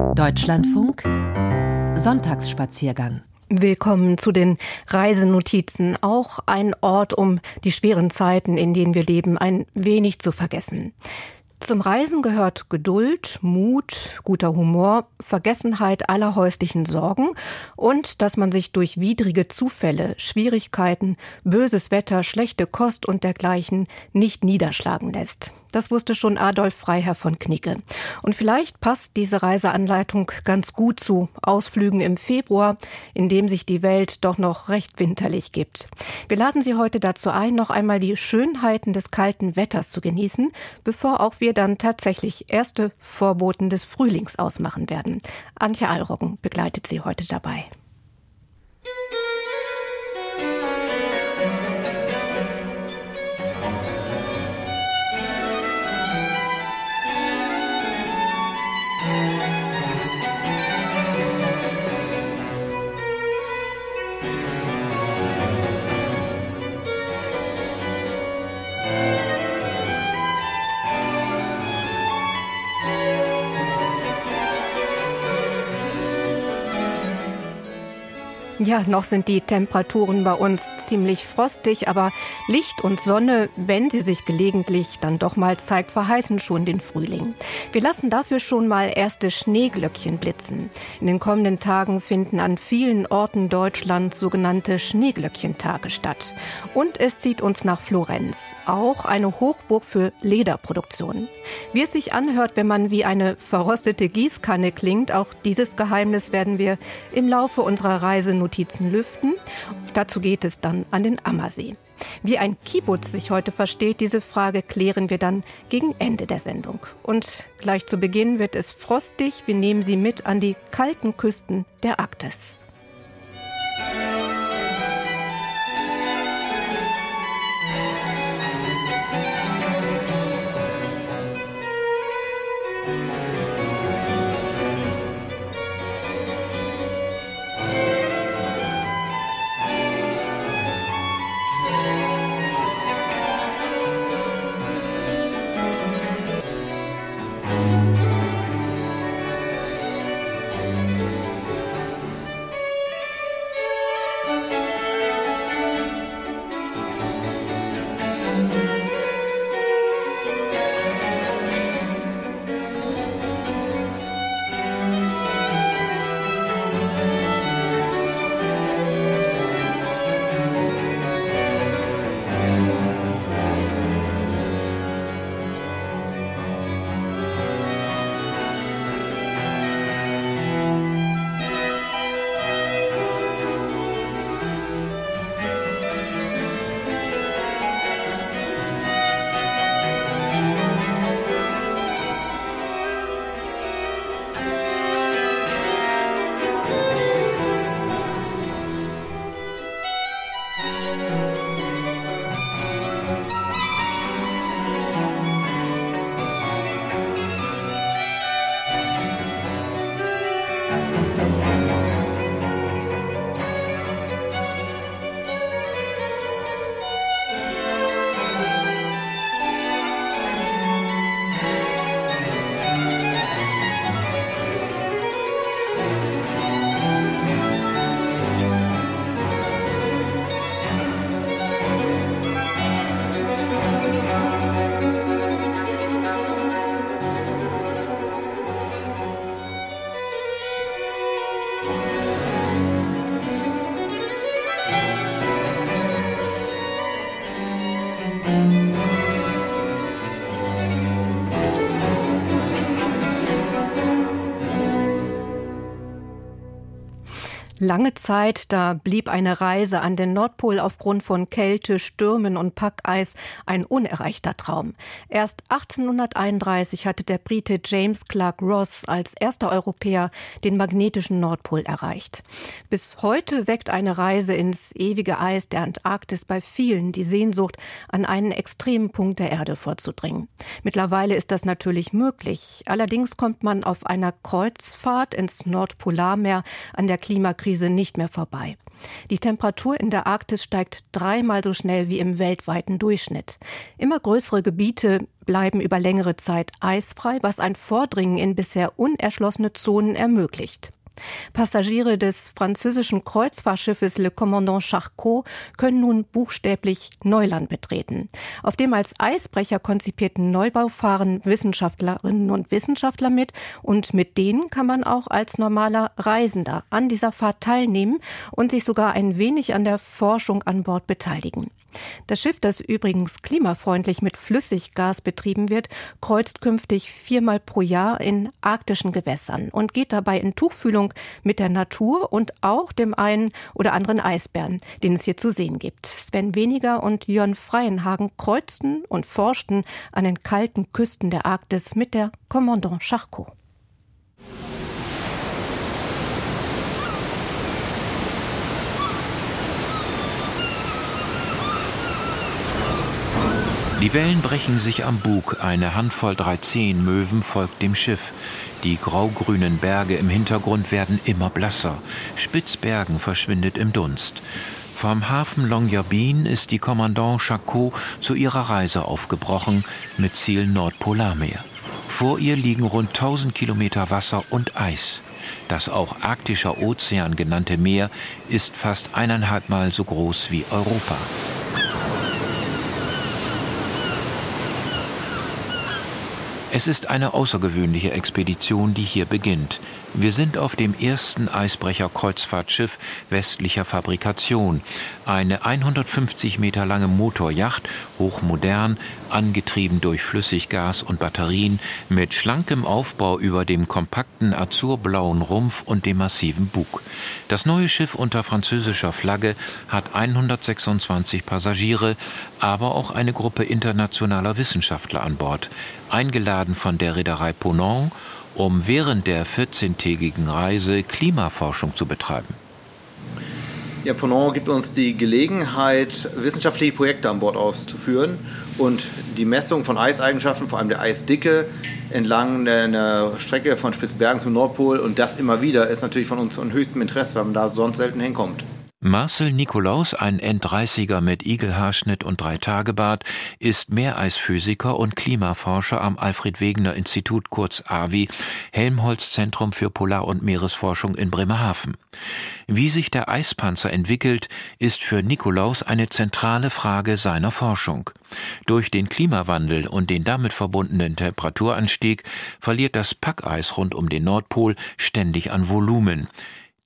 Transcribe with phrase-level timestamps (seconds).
[0.00, 1.02] Deutschlandfunk
[1.94, 5.96] Sonntagsspaziergang Willkommen zu den Reisenotizen.
[6.02, 10.94] Auch ein Ort, um die schweren Zeiten, in denen wir leben, ein wenig zu vergessen.
[11.60, 17.28] Zum Reisen gehört Geduld, Mut, guter Humor, Vergessenheit aller häuslichen Sorgen
[17.76, 24.44] und dass man sich durch widrige Zufälle, Schwierigkeiten, böses Wetter, schlechte Kost und dergleichen nicht
[24.44, 25.52] niederschlagen lässt.
[25.72, 27.76] Das wusste schon Adolf Freiherr von Knicke.
[28.22, 32.76] Und vielleicht passt diese Reiseanleitung ganz gut zu Ausflügen im Februar,
[33.14, 35.88] in dem sich die Welt doch noch recht winterlich gibt.
[36.28, 40.50] Wir laden Sie heute dazu ein, noch einmal die Schönheiten des kalten Wetters zu genießen,
[40.84, 45.20] bevor auch wir dann tatsächlich erste Vorboten des Frühlings ausmachen werden.
[45.58, 47.64] Antje Allroggen begleitet Sie heute dabei.
[78.62, 82.12] Ja, noch sind die Temperaturen bei uns ziemlich frostig, aber
[82.46, 87.32] Licht und Sonne, wenn sie sich gelegentlich dann doch mal zeigt, verheißen schon den Frühling.
[87.72, 90.68] Wir lassen dafür schon mal erste Schneeglöckchen blitzen.
[91.00, 96.34] In den kommenden Tagen finden an vielen Orten Deutschlands sogenannte Schneeglöckchentage statt.
[96.74, 101.28] Und es zieht uns nach Florenz, auch eine Hochburg für Lederproduktion.
[101.72, 106.58] Wie es sich anhört, wenn man wie eine verrostete Gießkanne klingt, auch dieses Geheimnis werden
[106.58, 106.76] wir
[107.12, 109.36] im Laufe unserer Reise Notizen lüften.
[109.94, 111.76] Dazu geht es dann an den Ammersee.
[112.24, 116.80] Wie ein Kibbutz sich heute versteht, diese Frage klären wir dann gegen Ende der Sendung.
[117.04, 119.44] Und gleich zu Beginn wird es frostig.
[119.46, 122.62] Wir nehmen Sie mit an die kalten Küsten der Arktis.
[257.62, 263.16] Lange Zeit, da blieb eine Reise an den Nordpol aufgrund von Kälte, Stürmen und Packeis
[263.44, 264.72] ein unerreichter Traum.
[265.10, 270.10] Erst 1831 hatte der Brite James Clark Ross als erster Europäer
[270.42, 272.22] den magnetischen Nordpol erreicht.
[272.70, 277.58] Bis heute weckt eine Reise ins ewige Eis der Antarktis bei vielen die Sehnsucht,
[277.90, 280.28] an einen extremen Punkt der Erde vorzudringen.
[280.62, 282.62] Mittlerweile ist das natürlich möglich.
[282.64, 286.42] Allerdings kommt man auf einer Kreuzfahrt ins Nordpolarmeer
[286.72, 288.56] an der Klimakrise Klimakrise nicht mehr vorbei.
[289.10, 293.38] Die Temperatur in der Arktis steigt dreimal so schnell wie im weltweiten Durchschnitt.
[293.76, 299.96] Immer größere Gebiete bleiben über längere Zeit eisfrei, was ein Vordringen in bisher unerschlossene Zonen
[299.96, 300.70] ermöglicht.
[301.32, 305.24] Passagiere des französischen Kreuzfahrtschiffes Le Commandant Charcot
[305.56, 308.08] können nun buchstäblich Neuland betreten.
[308.42, 313.32] Auf dem als Eisbrecher konzipierten Neubau fahren Wissenschaftlerinnen und Wissenschaftler mit
[313.62, 318.00] und mit denen kann man auch als normaler Reisender an dieser Fahrt teilnehmen
[318.32, 321.50] und sich sogar ein wenig an der Forschung an Bord beteiligen.
[322.06, 325.68] Das Schiff, das übrigens klimafreundlich mit Flüssiggas betrieben wird,
[326.00, 331.38] kreuzt künftig viermal pro Jahr in arktischen Gewässern und geht dabei in Tuchfühlung Begegnung mit
[331.38, 335.86] der Natur und auch dem einen oder anderen Eisbären, den es hier zu sehen gibt.
[335.86, 341.94] Sven Weniger und Jörn Freienhagen kreuzten und forschten an den kalten Küsten der Arktis mit
[341.94, 343.32] der Commandant Charcot.
[353.82, 358.12] Die Wellen brechen sich am Bug, eine Handvoll 13 Möwen folgt dem Schiff.
[358.62, 361.78] Die graugrünen Berge im Hintergrund werden immer blasser.
[362.16, 364.20] Spitzbergen verschwindet im Dunst.
[364.74, 369.64] Vom Hafen Longyearbyen ist die Kommandant Charcot zu ihrer Reise aufgebrochen
[369.98, 371.44] mit Ziel Nordpolarmeer.
[371.88, 375.02] Vor ihr liegen rund 1000 Kilometer Wasser und Eis.
[375.48, 377.90] Das auch arktischer Ozean genannte Meer
[378.28, 380.96] ist fast eineinhalb Mal so groß wie Europa.
[386.52, 389.60] Es ist eine außergewöhnliche Expedition, die hier beginnt.
[389.92, 392.78] Wir sind auf dem ersten Eisbrecher-Kreuzfahrtschiff
[393.10, 394.60] westlicher Fabrikation.
[395.04, 398.78] Eine 150 Meter lange Motorjacht, hochmodern,
[399.10, 401.58] angetrieben durch Flüssiggas und Batterien,
[401.88, 406.82] mit schlankem Aufbau über dem kompakten azurblauen Rumpf und dem massiven Bug.
[407.26, 409.34] Das neue Schiff unter französischer Flagge
[409.68, 411.96] hat 126 Passagiere,
[412.38, 415.50] aber auch eine Gruppe internationaler Wissenschaftler an Bord,
[415.90, 417.90] eingeladen von der Reederei Ponant
[418.44, 422.34] um während der 14-tägigen Reise Klimaforschung zu betreiben.
[423.84, 428.18] Ja, Ponant gibt uns die Gelegenheit, wissenschaftliche Projekte an Bord auszuführen
[428.58, 428.84] und
[429.16, 431.46] die Messung von Eiseigenschaften, vor allem der Eisdicke,
[431.90, 436.36] entlang der Strecke von Spitzbergen zum Nordpol und das immer wieder ist natürlich von uns
[436.36, 438.44] von höchstem Interesse, weil man da sonst selten hinkommt.
[438.82, 443.04] Marcel Nikolaus, ein N30er mit Igelhaarschnitt und Dreitagebart,
[443.38, 448.08] ist Meereisphysiker und Klimaforscher am Alfred Wegener Institut kurz AWI,
[448.52, 451.76] Helmholtz Zentrum für Polar- und Meeresforschung in Bremerhaven.
[452.46, 457.90] Wie sich der Eispanzer entwickelt, ist für Nikolaus eine zentrale Frage seiner Forschung.
[458.46, 462.04] Durch den Klimawandel und den damit verbundenen Temperaturanstieg
[462.40, 466.08] verliert das Packeis rund um den Nordpol ständig an Volumen.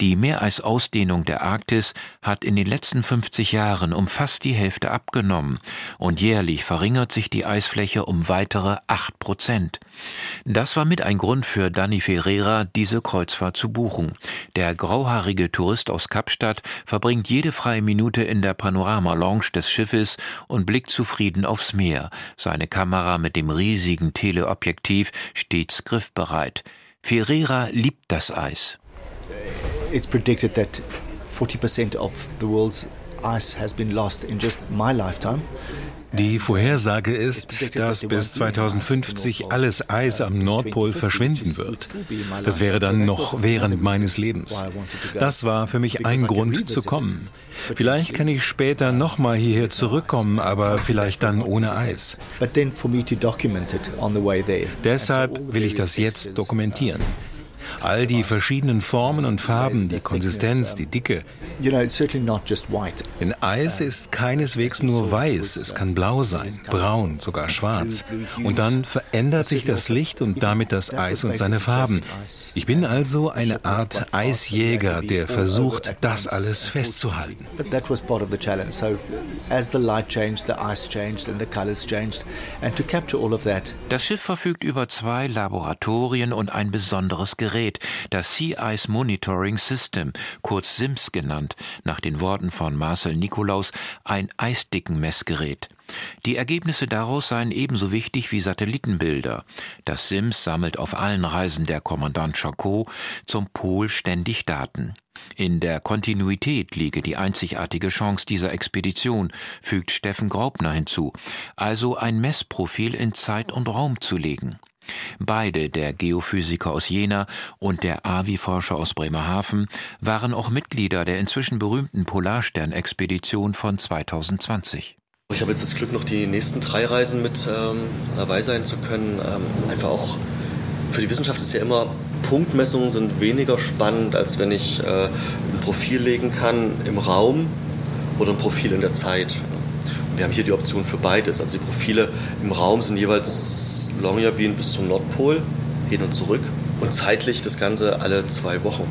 [0.01, 5.61] Die Meereisausdehnung der Arktis hat in den letzten 50 Jahren um fast die Hälfte abgenommen
[5.99, 9.79] und jährlich verringert sich die Eisfläche um weitere 8 Prozent.
[10.45, 14.15] Das war mit ein Grund für Danny Ferreira, diese Kreuzfahrt zu buchen.
[14.57, 20.17] Der grauhaarige Tourist aus Kapstadt verbringt jede freie Minute in der Panorama-Lounge des Schiffes
[20.49, 22.11] und blickt zufrieden aufs Meer.
[22.37, 26.65] Seine Kamera mit dem riesigen Teleobjektiv stets griffbereit.
[27.01, 28.81] Ferreira liebt das Eis
[29.95, 30.83] it's predicted that
[31.31, 32.89] 40% of the world's
[33.23, 35.41] ice has been lost in just my lifetime.
[36.13, 41.89] Die Vorhersage ist, dass bis 2050 alles Eis am Nordpol verschwinden wird.
[42.45, 44.63] Das wäre dann noch während meines Lebens.
[45.19, 47.29] Das war für mich ein Grund zu kommen.
[47.75, 52.17] Vielleicht kann ich später nochmal hierher zurückkommen, aber vielleicht dann ohne Eis.
[54.85, 57.01] Deshalb will ich das jetzt dokumentieren.
[57.81, 61.23] All die verschiedenen Formen und Farben, die Konsistenz, die Dicke.
[63.21, 68.05] Denn Eis ist keineswegs nur weiß, es kann blau sein, braun, sogar schwarz.
[68.43, 72.03] Und dann verändert sich das Licht und damit das Eis und seine Farben.
[72.55, 77.47] Ich bin also eine Art Eisjäger, der versucht, das alles festzuhalten.
[83.89, 87.64] Das Schiff verfügt über zwei Laboratorien und ein besonderes Gerät.
[87.65, 87.79] Gerät,
[88.11, 93.73] das Sea Ice Monitoring System, kurz SIMS genannt, nach den Worten von Marcel Nikolaus,
[94.05, 95.71] ein Eisdickenmessgerät.
[96.27, 99.47] Die Ergebnisse daraus seien ebenso wichtig wie Satellitenbilder.
[99.87, 102.87] Das SIMS sammelt auf allen Reisen der Kommandant Charcot
[103.25, 104.93] zum Pol ständig Daten.
[105.37, 111.15] In der Kontinuität liege die einzigartige Chance dieser Expedition, fügt Steffen Graupner hinzu,
[111.57, 114.59] also ein Messprofil in Zeit und Raum zu legen.
[115.19, 117.27] Beide, der Geophysiker aus Jena
[117.59, 119.69] und der AVI-Forscher aus Bremerhaven,
[120.01, 124.97] waren auch Mitglieder der inzwischen berühmten Polarstern-Expedition von 2020.
[125.33, 127.79] Ich habe jetzt das Glück, noch die nächsten drei Reisen mit ähm,
[128.15, 129.19] dabei sein zu können.
[129.19, 130.19] Ähm, einfach auch
[130.91, 131.89] für die Wissenschaft ist ja immer,
[132.29, 137.47] Punktmessungen sind weniger spannend, als wenn ich äh, ein Profil legen kann im Raum
[138.19, 139.41] oder ein Profil in der Zeit.
[140.17, 141.41] Wir haben hier die Option für beides.
[141.41, 142.09] Also die Profile
[142.43, 145.43] im Raum sind jeweils Longyearbyen bis zum Nordpol,
[145.91, 146.43] hin und zurück.
[146.81, 148.87] Und zeitlich das Ganze alle zwei Wochen.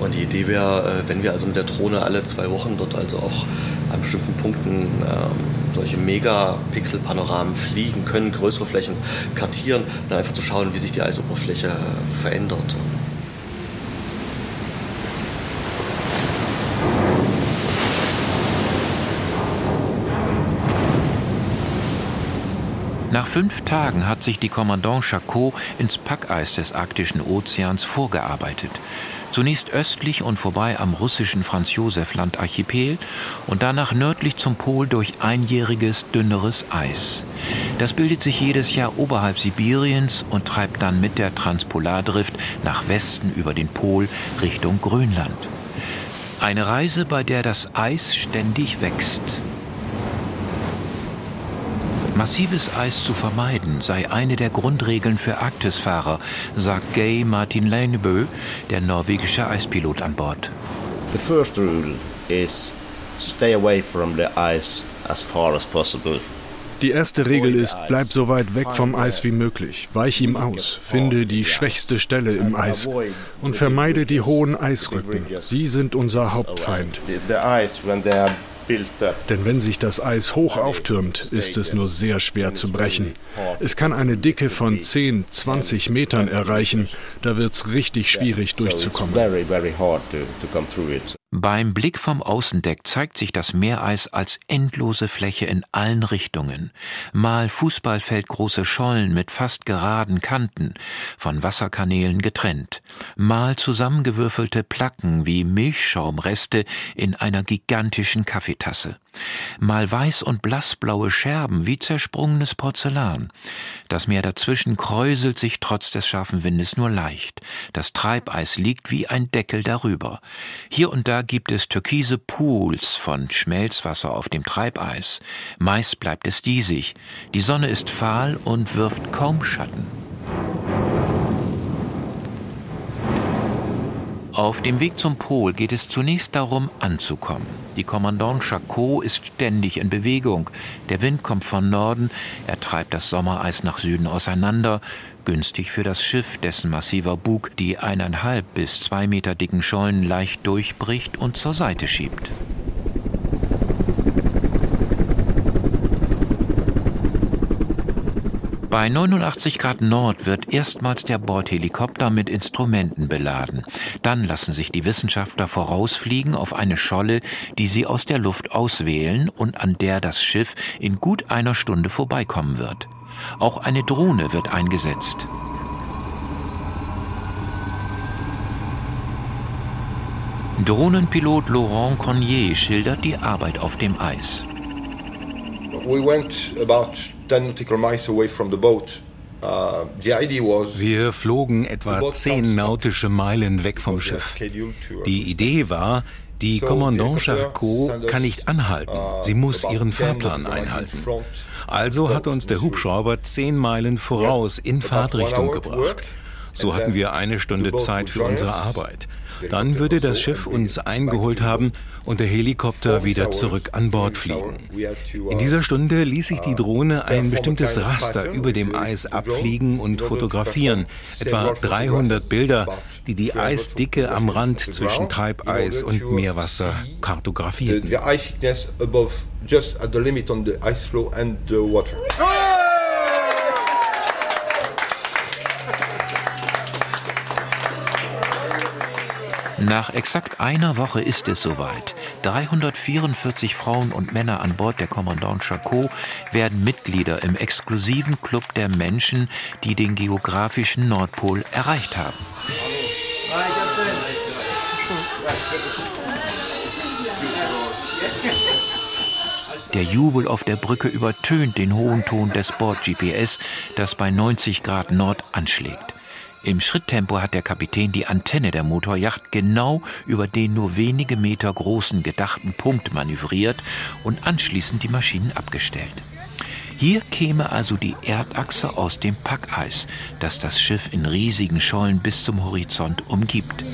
[0.00, 2.94] Und die Idee wäre, äh, wenn wir also mit der Drohne alle zwei Wochen dort
[2.94, 3.46] also auch
[3.92, 8.96] an bestimmten Punkten ähm, solche Megapixel-Panoramen fliegen können, größere Flächen
[9.34, 11.72] kartieren, dann einfach zu schauen, wie sich die Eisoberfläche
[12.20, 12.76] verändert.
[23.14, 28.72] Nach fünf Tagen hat sich die Kommandant Charcot ins Packeis des arktischen Ozeans vorgearbeitet.
[29.30, 32.98] Zunächst östlich und vorbei am russischen Franz-Josef-Land-Archipel
[33.46, 37.22] und danach nördlich zum Pol durch einjähriges, dünneres Eis.
[37.78, 43.32] Das bildet sich jedes Jahr oberhalb Sibiriens und treibt dann mit der Transpolardrift nach Westen
[43.36, 44.08] über den Pol
[44.42, 45.38] Richtung Grönland.
[46.40, 49.22] Eine Reise, bei der das Eis ständig wächst.
[52.16, 56.20] Massives Eis zu vermeiden sei eine der Grundregeln für Arktisfahrer,
[56.56, 58.26] sagt Gay Martin Leinebø,
[58.70, 60.48] der norwegische Eispilot an Bord.
[61.10, 61.96] The first rule
[62.28, 62.72] is
[63.18, 66.20] stay away from the ice as far as possible.
[66.82, 70.78] Die erste Regel ist, bleib so weit weg vom Eis wie möglich, weich ihm aus,
[70.88, 72.88] finde die schwächste Stelle im Eis
[73.42, 75.26] und vermeide die hohen Eisrücken.
[75.40, 77.00] Sie sind unser Hauptfeind.
[79.28, 83.14] Denn wenn sich das Eis hoch auftürmt, ist es nur sehr schwer zu brechen.
[83.60, 86.88] Es kann eine Dicke von 10, 20 Metern erreichen.
[87.22, 89.14] Da wird es richtig schwierig durchzukommen.
[91.36, 96.70] Beim Blick vom Außendeck zeigt sich das Meereis als endlose Fläche in allen Richtungen.
[97.12, 100.74] Mal Fußballfeldgroße Schollen mit fast geraden Kanten,
[101.18, 102.82] von Wasserkanälen getrennt.
[103.16, 106.64] Mal zusammengewürfelte Placken wie Milchschaumreste
[106.94, 109.00] in einer gigantischen Kaffeetasse.
[109.58, 113.32] Mal weiß und blassblaue Scherben wie zersprungenes Porzellan.
[113.88, 117.40] Das Meer dazwischen kräuselt sich trotz des scharfen Windes nur leicht.
[117.72, 120.20] Das Treibeis liegt wie ein Deckel darüber.
[120.68, 125.20] Hier und da gibt es türkise Pools von Schmelzwasser auf dem Treibeis.
[125.58, 126.94] Meist bleibt es diesig.
[127.34, 130.13] Die Sonne ist fahl und wirft kaum Schatten.
[134.34, 137.46] Auf dem Weg zum Pol geht es zunächst darum, anzukommen.
[137.76, 140.50] Die Kommandant Charcot ist ständig in Bewegung.
[140.88, 142.10] Der Wind kommt von Norden,
[142.48, 144.80] er treibt das Sommereis nach Süden auseinander,
[145.24, 150.44] günstig für das Schiff, dessen massiver Bug die eineinhalb bis zwei Meter dicken Schollen leicht
[150.44, 152.28] durchbricht und zur Seite schiebt.
[158.74, 163.64] Bei 89 Grad Nord wird erstmals der Bordhelikopter mit Instrumenten beladen.
[164.02, 167.20] Dann lassen sich die Wissenschaftler vorausfliegen auf eine Scholle,
[167.56, 171.88] die sie aus der Luft auswählen und an der das Schiff in gut einer Stunde
[171.88, 172.88] vorbeikommen wird.
[173.38, 175.18] Auch eine Drohne wird eingesetzt.
[180.64, 184.44] Drohnenpilot Laurent Cornier schildert die Arbeit auf dem Eis.
[185.86, 189.02] We went about 10 nautical miles away from the boat.
[189.42, 189.84] Uh,
[190.78, 194.34] Wir flogen etwa 10 nautische Meilen weg vom Schiff.
[195.04, 196.02] Die Idee war,
[196.40, 198.96] die Kommandant Charcot kann nicht anhalten.
[198.96, 201.04] Uh, Sie muss ihren Fahrplan einhalten.
[201.66, 206.02] Also hat uns der Hubschrauber 10 Meilen voraus in Fahrtrichtung gebracht.
[206.54, 209.08] So hatten wir eine Stunde Zeit für unsere Arbeit.
[209.50, 211.72] Dann würde das Schiff uns eingeholt haben
[212.04, 214.56] und der Helikopter wieder zurück an Bord fliegen.
[215.30, 220.00] In dieser Stunde ließ sich die Drohne ein bestimmtes Raster über dem Eis abfliegen und
[220.00, 220.86] fotografieren,
[221.20, 227.90] etwa 300 Bilder, die die Eisdicke am Rand zwischen Treibeis und Meerwasser kartografierten.
[229.46, 231.96] just at the limit on the ice flow and the water.
[239.64, 241.94] Nach exakt einer Woche ist es soweit.
[242.20, 245.88] 344 Frauen und Männer an Bord der Kommandant Charcot
[246.32, 249.30] werden Mitglieder im exklusiven Club der Menschen,
[249.62, 252.18] die den geografischen Nordpol erreicht haben.
[259.72, 263.38] Der Jubel auf der Brücke übertönt den hohen Ton des Bord-GPS,
[263.76, 265.93] das bei 90 Grad Nord anschlägt.
[266.44, 271.50] Im Schritttempo hat der Kapitän die Antenne der Motorjacht genau über den nur wenige Meter
[271.50, 273.62] großen gedachten Punkt manövriert
[274.02, 275.94] und anschließend die Maschinen abgestellt.
[276.76, 279.86] Hier käme also die Erdachse aus dem Packeis,
[280.20, 283.64] das das Schiff in riesigen Schollen bis zum Horizont umgibt.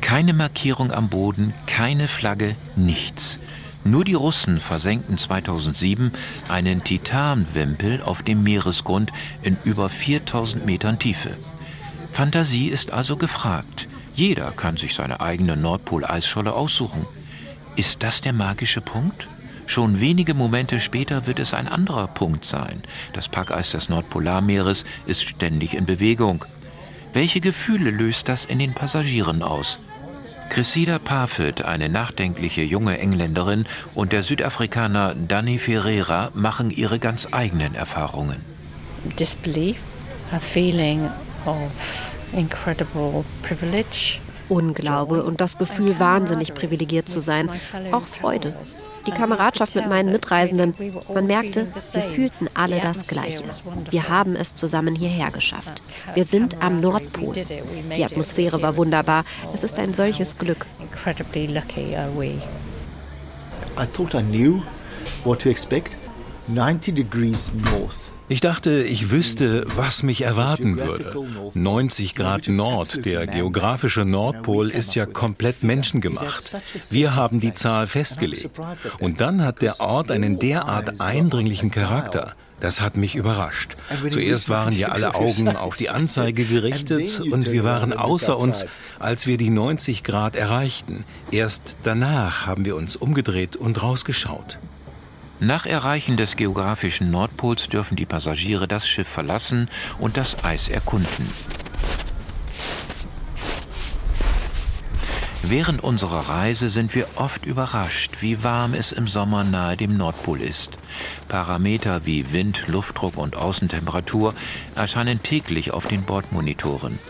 [0.00, 3.38] Keine Markierung am Boden, keine Flagge, nichts.
[3.84, 6.12] Nur die Russen versenkten 2007
[6.48, 9.12] einen Titanwimpel auf dem Meeresgrund
[9.42, 11.36] in über 4000 Metern Tiefe.
[12.12, 13.88] Fantasie ist also gefragt.
[14.14, 17.06] Jeder kann sich seine eigene Nordpol-Eisscholle aussuchen.
[17.74, 19.26] Ist das der magische Punkt?
[19.66, 22.82] Schon wenige Momente später wird es ein anderer Punkt sein.
[23.14, 26.44] Das Packeis des Nordpolarmeeres ist ständig in Bewegung.
[27.14, 29.78] Welche Gefühle löst das in den Passagieren aus?
[30.52, 37.74] Cressida Parfitt, eine nachdenkliche junge Engländerin, und der Südafrikaner Danny Ferreira machen ihre ganz eigenen
[37.74, 38.36] Erfahrungen.
[39.18, 39.78] Disbelief,
[40.30, 41.08] a feeling
[41.46, 41.72] of
[42.34, 44.20] incredible privilege.
[44.52, 47.48] Unglaube und das Gefühl, wahnsinnig privilegiert zu sein.
[47.90, 48.54] Auch Freude.
[49.06, 50.74] Die Kameradschaft mit meinen Mitreisenden.
[51.12, 53.44] Man merkte, wir fühlten alle das Gleiche.
[53.90, 55.82] Wir haben es zusammen hierher geschafft.
[56.12, 57.34] Wir sind am Nordpol.
[57.96, 59.24] Die Atmosphäre war wunderbar.
[59.54, 60.66] Es ist ein solches Glück.
[63.78, 64.62] I thought I knew
[65.24, 65.96] what to expect.
[66.48, 68.11] 90 degrees north.
[68.32, 71.14] Ich dachte, ich wüsste, was mich erwarten würde.
[71.52, 76.56] 90 Grad Nord, der geografische Nordpol, ist ja komplett menschengemacht.
[76.88, 78.48] Wir haben die Zahl festgelegt.
[79.00, 82.34] Und dann hat der Ort einen derart eindringlichen Charakter.
[82.58, 83.76] Das hat mich überrascht.
[84.10, 88.64] Zuerst waren ja alle Augen auf die Anzeige gerichtet und wir waren außer uns,
[88.98, 91.04] als wir die 90 Grad erreichten.
[91.30, 94.58] Erst danach haben wir uns umgedreht und rausgeschaut.
[95.42, 99.68] Nach Erreichen des geografischen Nordpols dürfen die Passagiere das Schiff verlassen
[99.98, 101.28] und das Eis erkunden.
[105.42, 110.40] Während unserer Reise sind wir oft überrascht, wie warm es im Sommer nahe dem Nordpol
[110.40, 110.78] ist.
[111.26, 114.34] Parameter wie Wind, Luftdruck und Außentemperatur
[114.76, 117.00] erscheinen täglich auf den Bordmonitoren.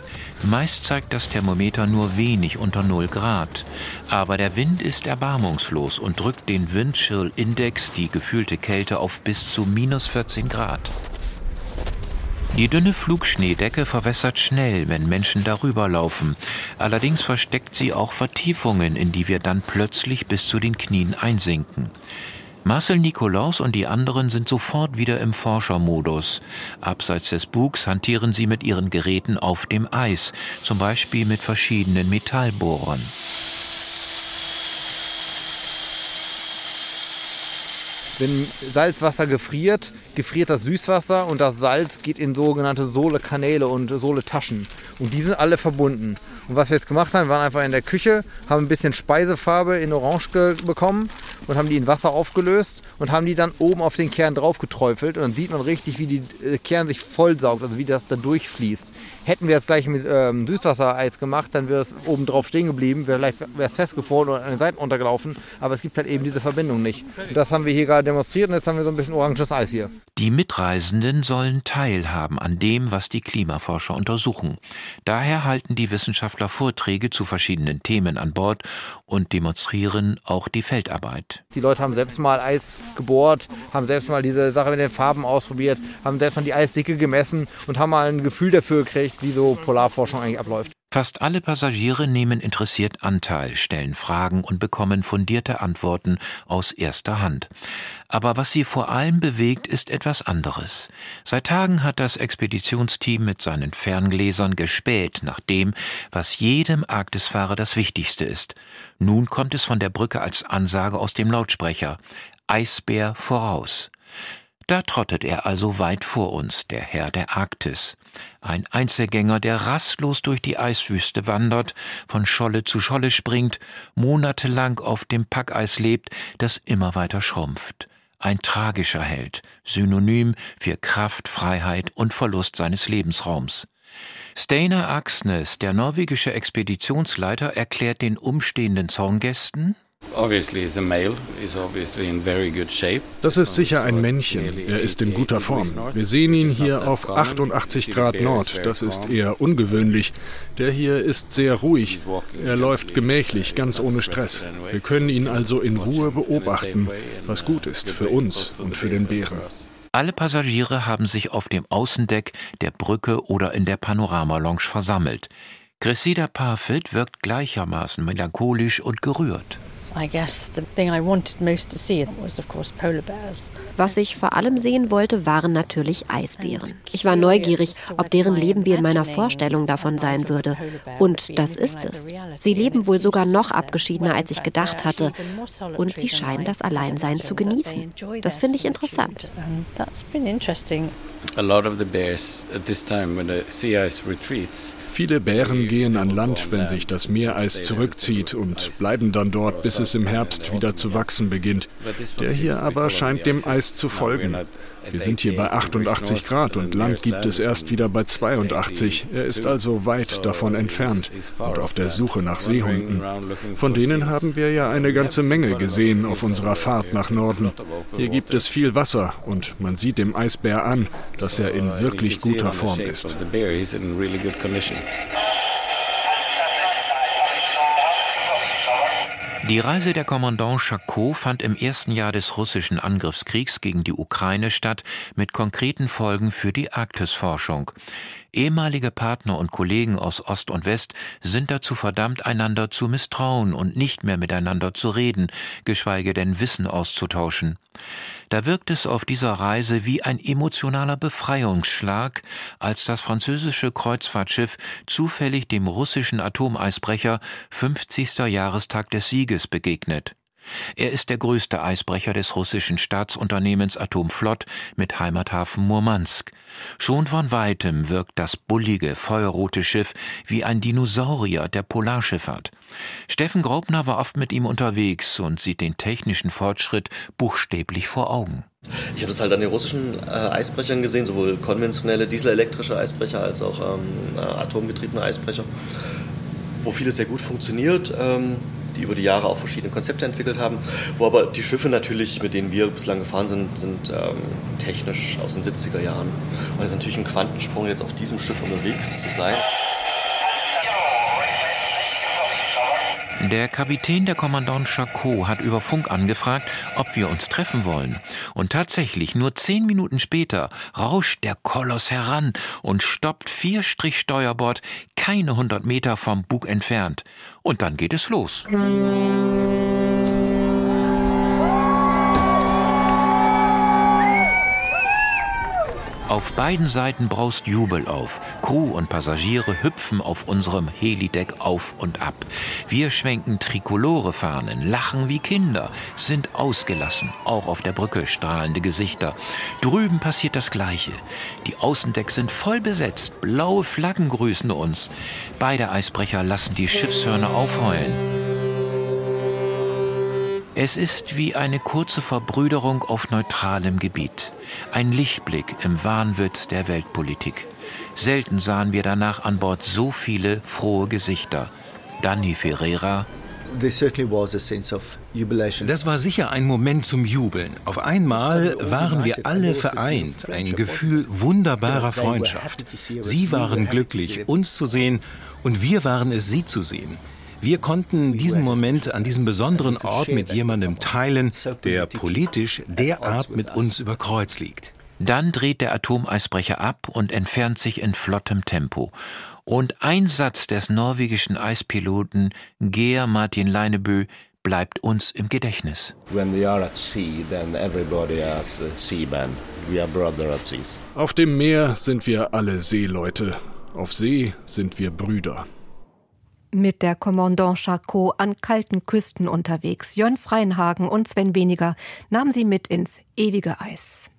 [0.43, 3.65] Meist zeigt das Thermometer nur wenig unter 0 Grad,
[4.09, 9.65] aber der Wind ist erbarmungslos und drückt den Windchill-Index, die gefühlte Kälte, auf bis zu
[9.65, 10.91] minus 14 Grad.
[12.57, 16.35] Die dünne Flugschneedecke verwässert schnell, wenn Menschen darüber laufen.
[16.77, 21.89] Allerdings versteckt sie auch Vertiefungen, in die wir dann plötzlich bis zu den Knien einsinken.
[22.65, 26.41] Marcel Nikolaus und die anderen sind sofort wieder im Forschermodus.
[26.79, 30.31] Abseits des Bugs hantieren sie mit ihren Geräten auf dem Eis,
[30.63, 33.01] zum Beispiel mit verschiedenen Metallbohrern.
[38.19, 44.67] Wenn Salzwasser gefriert, gefriert das Süßwasser und das Salz geht in sogenannte Sohle-Kanäle und Sohle-Taschen.
[44.99, 46.15] Und die sind alle verbunden.
[46.47, 48.93] Und was wir jetzt gemacht haben, wir waren einfach in der Küche, haben ein bisschen
[48.93, 50.29] Speisefarbe in Orange
[50.63, 51.09] bekommen
[51.47, 54.59] und haben die in Wasser aufgelöst und haben die dann oben auf den Kern drauf
[54.59, 55.17] geträufelt.
[55.17, 58.15] Und dann sieht man richtig, wie die äh, Kern sich vollsaugt, also wie das da
[58.15, 58.91] durchfließt.
[59.25, 63.07] Hätten wir das gleich mit ähm, Süßwassereis gemacht, dann wäre es oben drauf stehen geblieben,
[63.07, 65.37] wäre vielleicht wäre es festgefroren oder an den Seiten untergelaufen.
[65.59, 67.05] Aber es gibt halt eben diese Verbindung nicht.
[67.17, 69.51] Und das haben wir hier gerade demonstriert und jetzt haben wir so ein bisschen oranges
[69.51, 69.89] Eis hier.
[70.17, 74.57] Die Mitreisenden sollen teilhaben an dem, was die Klimaforscher untersuchen.
[75.05, 78.61] Daher halten die Wissenschaftler Vorträge zu verschiedenen Themen an Bord
[79.05, 81.32] und demonstrieren auch die Feldarbeit.
[81.55, 85.25] Die Leute haben selbst mal Eis gebohrt, haben selbst mal diese Sache mit den Farben
[85.25, 89.31] ausprobiert, haben selbst mal die Eisdicke gemessen und haben mal ein Gefühl dafür gekriegt, wie
[89.31, 90.71] so Polarforschung eigentlich abläuft.
[90.93, 97.49] Fast alle Passagiere nehmen interessiert Anteil, stellen Fragen und bekommen fundierte Antworten aus erster Hand.
[98.09, 100.89] Aber was sie vor allem bewegt, ist etwas anderes.
[101.23, 105.73] Seit Tagen hat das Expeditionsteam mit seinen Ferngläsern gespäht nach dem,
[106.11, 108.53] was jedem Arktisfahrer das Wichtigste ist.
[108.99, 111.97] Nun kommt es von der Brücke als Ansage aus dem Lautsprecher.
[112.45, 113.89] Eisbär voraus.
[114.73, 117.95] Da trottet er also weit vor uns, der Herr der Arktis.
[118.41, 121.75] Ein Einzelgänger, der rastlos durch die Eiswüste wandert,
[122.07, 123.59] von Scholle zu Scholle springt,
[123.93, 126.09] monatelang auf dem Packeis lebt,
[126.39, 127.87] das immer weiter schrumpft.
[128.17, 133.67] Ein tragischer Held, Synonym für Kraft, Freiheit und Verlust seines Lebensraums.
[134.35, 139.75] Steinar Aksnes, der norwegische Expeditionsleiter, erklärt den umstehenden Zorngästen,
[143.21, 144.67] Das ist sicher ein Männchen.
[144.67, 145.67] Er ist in guter Form.
[145.93, 148.61] Wir sehen ihn hier auf 88 Grad Nord.
[148.63, 150.13] Das ist eher ungewöhnlich.
[150.57, 151.99] Der hier ist sehr ruhig.
[152.45, 154.43] Er läuft gemächlich, ganz ohne Stress.
[154.71, 156.89] Wir können ihn also in Ruhe beobachten,
[157.25, 159.39] was gut ist für uns und für den Bären.
[159.91, 165.29] Alle Passagiere haben sich auf dem Außendeck, der Brücke oder in der Panoramalounge versammelt.
[165.79, 169.59] Cressida Parfit wirkt gleichermaßen melancholisch und gerührt.
[173.77, 176.73] Was ich vor allem sehen wollte, waren natürlich Eisbären.
[176.91, 180.57] Ich war neugierig, ob deren Leben wie in meiner Vorstellung davon sein würde.
[180.99, 182.07] Und das ist es.
[182.37, 185.11] Sie leben wohl sogar noch abgeschiedener, als ich gedacht hatte.
[185.77, 187.93] Und sie scheinen das Alleinsein zu genießen.
[188.21, 189.29] Das finde ich interessant.
[191.37, 195.67] A lot of the bears at this time when the sea ice retreats Viele Bären
[195.67, 200.05] gehen an Land, wenn sich das Meereis zurückzieht und bleiben dann dort, bis es im
[200.05, 201.67] Herbst wieder zu wachsen beginnt.
[202.19, 204.35] Der hier aber scheint dem Eis zu folgen.
[204.91, 209.07] Wir sind hier bei 88 Grad und Land gibt es erst wieder bei 82.
[209.13, 213.01] Er ist also weit davon entfernt und auf der Suche nach Seehunden.
[213.55, 217.51] Von denen haben wir ja eine ganze Menge gesehen auf unserer Fahrt nach Norden.
[217.95, 222.21] Hier gibt es viel Wasser und man sieht dem Eisbär an, dass er in wirklich
[222.21, 223.15] guter Form ist.
[229.49, 234.49] Die Reise der Kommandant Chakot fand im ersten Jahr des russischen Angriffskriegs gegen die Ukraine
[234.49, 234.83] statt,
[235.15, 237.71] mit konkreten Folgen für die Arktisforschung.
[238.33, 243.77] Ehemalige Partner und Kollegen aus Ost und West sind dazu verdammt, einander zu misstrauen und
[243.77, 245.27] nicht mehr miteinander zu reden,
[245.65, 247.59] geschweige denn Wissen auszutauschen.
[248.29, 252.23] Da wirkt es auf dieser Reise wie ein emotionaler Befreiungsschlag,
[252.57, 257.19] als das französische Kreuzfahrtschiff zufällig dem russischen Atomeisbrecher
[257.51, 258.17] 50.
[258.17, 260.15] Jahrestag des Sieges begegnet.
[260.75, 266.31] Er ist der größte Eisbrecher des russischen Staatsunternehmens Atomflott mit Heimathafen Murmansk.
[266.77, 269.93] Schon von weitem wirkt das bullige, feuerrote Schiff
[270.25, 272.51] wie ein Dinosaurier der Polarschifffahrt.
[273.07, 278.43] Steffen Graupner war oft mit ihm unterwegs und sieht den technischen Fortschritt buchstäblich vor Augen.
[278.95, 283.41] Ich habe das halt an den russischen äh, Eisbrechern gesehen, sowohl konventionelle dieselelektrische Eisbrecher als
[283.41, 283.81] auch ähm,
[284.15, 285.43] äh, atomgetriebene Eisbrecher,
[286.61, 287.93] wo vieles sehr gut funktioniert.
[287.99, 288.37] Ähm,
[288.73, 290.57] die über die Jahre auch verschiedene Konzepte entwickelt haben,
[290.97, 294.17] wo aber die Schiffe natürlich, mit denen wir bislang gefahren sind, sind ähm,
[294.57, 296.07] technisch aus den 70er Jahren.
[296.57, 299.35] Und es ist natürlich ein Quantensprung, jetzt auf diesem Schiff unterwegs zu sein.
[303.21, 307.99] Der Kapitän der Kommandant Chacot hat über Funk angefragt, ob wir uns treffen wollen.
[308.33, 314.61] Und tatsächlich, nur zehn Minuten später rauscht der Koloss heran und stoppt vier Strich Steuerbord
[314.95, 317.03] keine hundert Meter vom Bug entfernt.
[317.41, 318.45] Und dann geht es los.
[326.13, 328.21] Auf beiden Seiten braust Jubel auf.
[328.43, 332.13] Crew und Passagiere hüpfen auf unserem Helideck auf und ab.
[332.69, 337.11] Wir schwenken Trikolore-Fahnen, lachen wie Kinder, sind ausgelassen.
[337.25, 339.15] Auch auf der Brücke strahlende Gesichter.
[339.61, 340.91] Drüben passiert das Gleiche.
[341.47, 343.19] Die Außendecks sind voll besetzt.
[343.19, 344.91] Blaue Flaggen grüßen uns.
[345.39, 347.91] Beide Eisbrecher lassen die Schiffshörner aufheulen.
[350.55, 354.31] Es ist wie eine kurze Verbrüderung auf neutralem Gebiet,
[354.71, 357.45] ein Lichtblick im Wahnwitz der Weltpolitik.
[357.95, 361.49] Selten sahen wir danach an Bord so viele frohe Gesichter.
[362.01, 363.05] Danny Ferreira,
[365.67, 367.51] das war sicher ein Moment zum Jubeln.
[367.65, 372.65] Auf einmal waren wir alle vereint, ein Gefühl wunderbarer Freundschaft.
[372.73, 375.01] Sie waren glücklich, uns zu sehen,
[375.43, 376.97] und wir waren es, sie zu sehen.
[377.43, 381.33] Wir konnten diesen Moment an diesem besonderen Ort mit jemandem teilen,
[381.65, 384.71] der politisch derart mit uns über Kreuz liegt.
[384.99, 388.93] Dann dreht der Atomeisbrecher ab und entfernt sich in flottem Tempo.
[389.43, 394.05] Und ein Satz des norwegischen Eispiloten Geir Martin Leinebø
[394.41, 395.95] bleibt uns im Gedächtnis.
[400.95, 403.35] Auf dem Meer sind wir alle Seeleute.
[403.73, 405.45] Auf See sind wir Brüder
[406.53, 409.95] mit der Kommandant Charcot an kalten Küsten unterwegs.
[409.95, 411.75] Jörn Freienhagen und Sven Weniger
[412.09, 414.09] nahmen sie mit ins ewige Eis.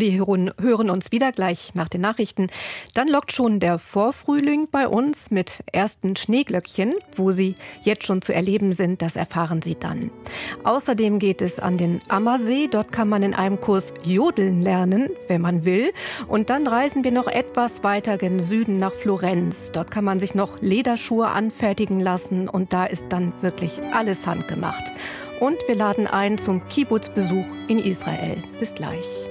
[0.00, 2.46] Wir hören uns wieder gleich nach den Nachrichten.
[2.94, 6.94] Dann lockt schon der Vorfrühling bei uns mit ersten Schneeglöckchen.
[7.16, 10.12] Wo sie jetzt schon zu erleben sind, das erfahren Sie dann.
[10.62, 12.68] Außerdem geht es an den Ammersee.
[12.70, 15.92] Dort kann man in einem Kurs Jodeln lernen, wenn man will.
[16.28, 19.72] Und dann reisen wir noch etwas weiter gen Süden nach Florenz.
[19.72, 24.92] Dort kann man sich noch Lederschuhe anfertigen lassen und da ist dann wirklich alles handgemacht.
[25.40, 28.42] Und wir laden ein zum Kibbutz-Besuch in Israel.
[28.58, 29.27] Bis gleich.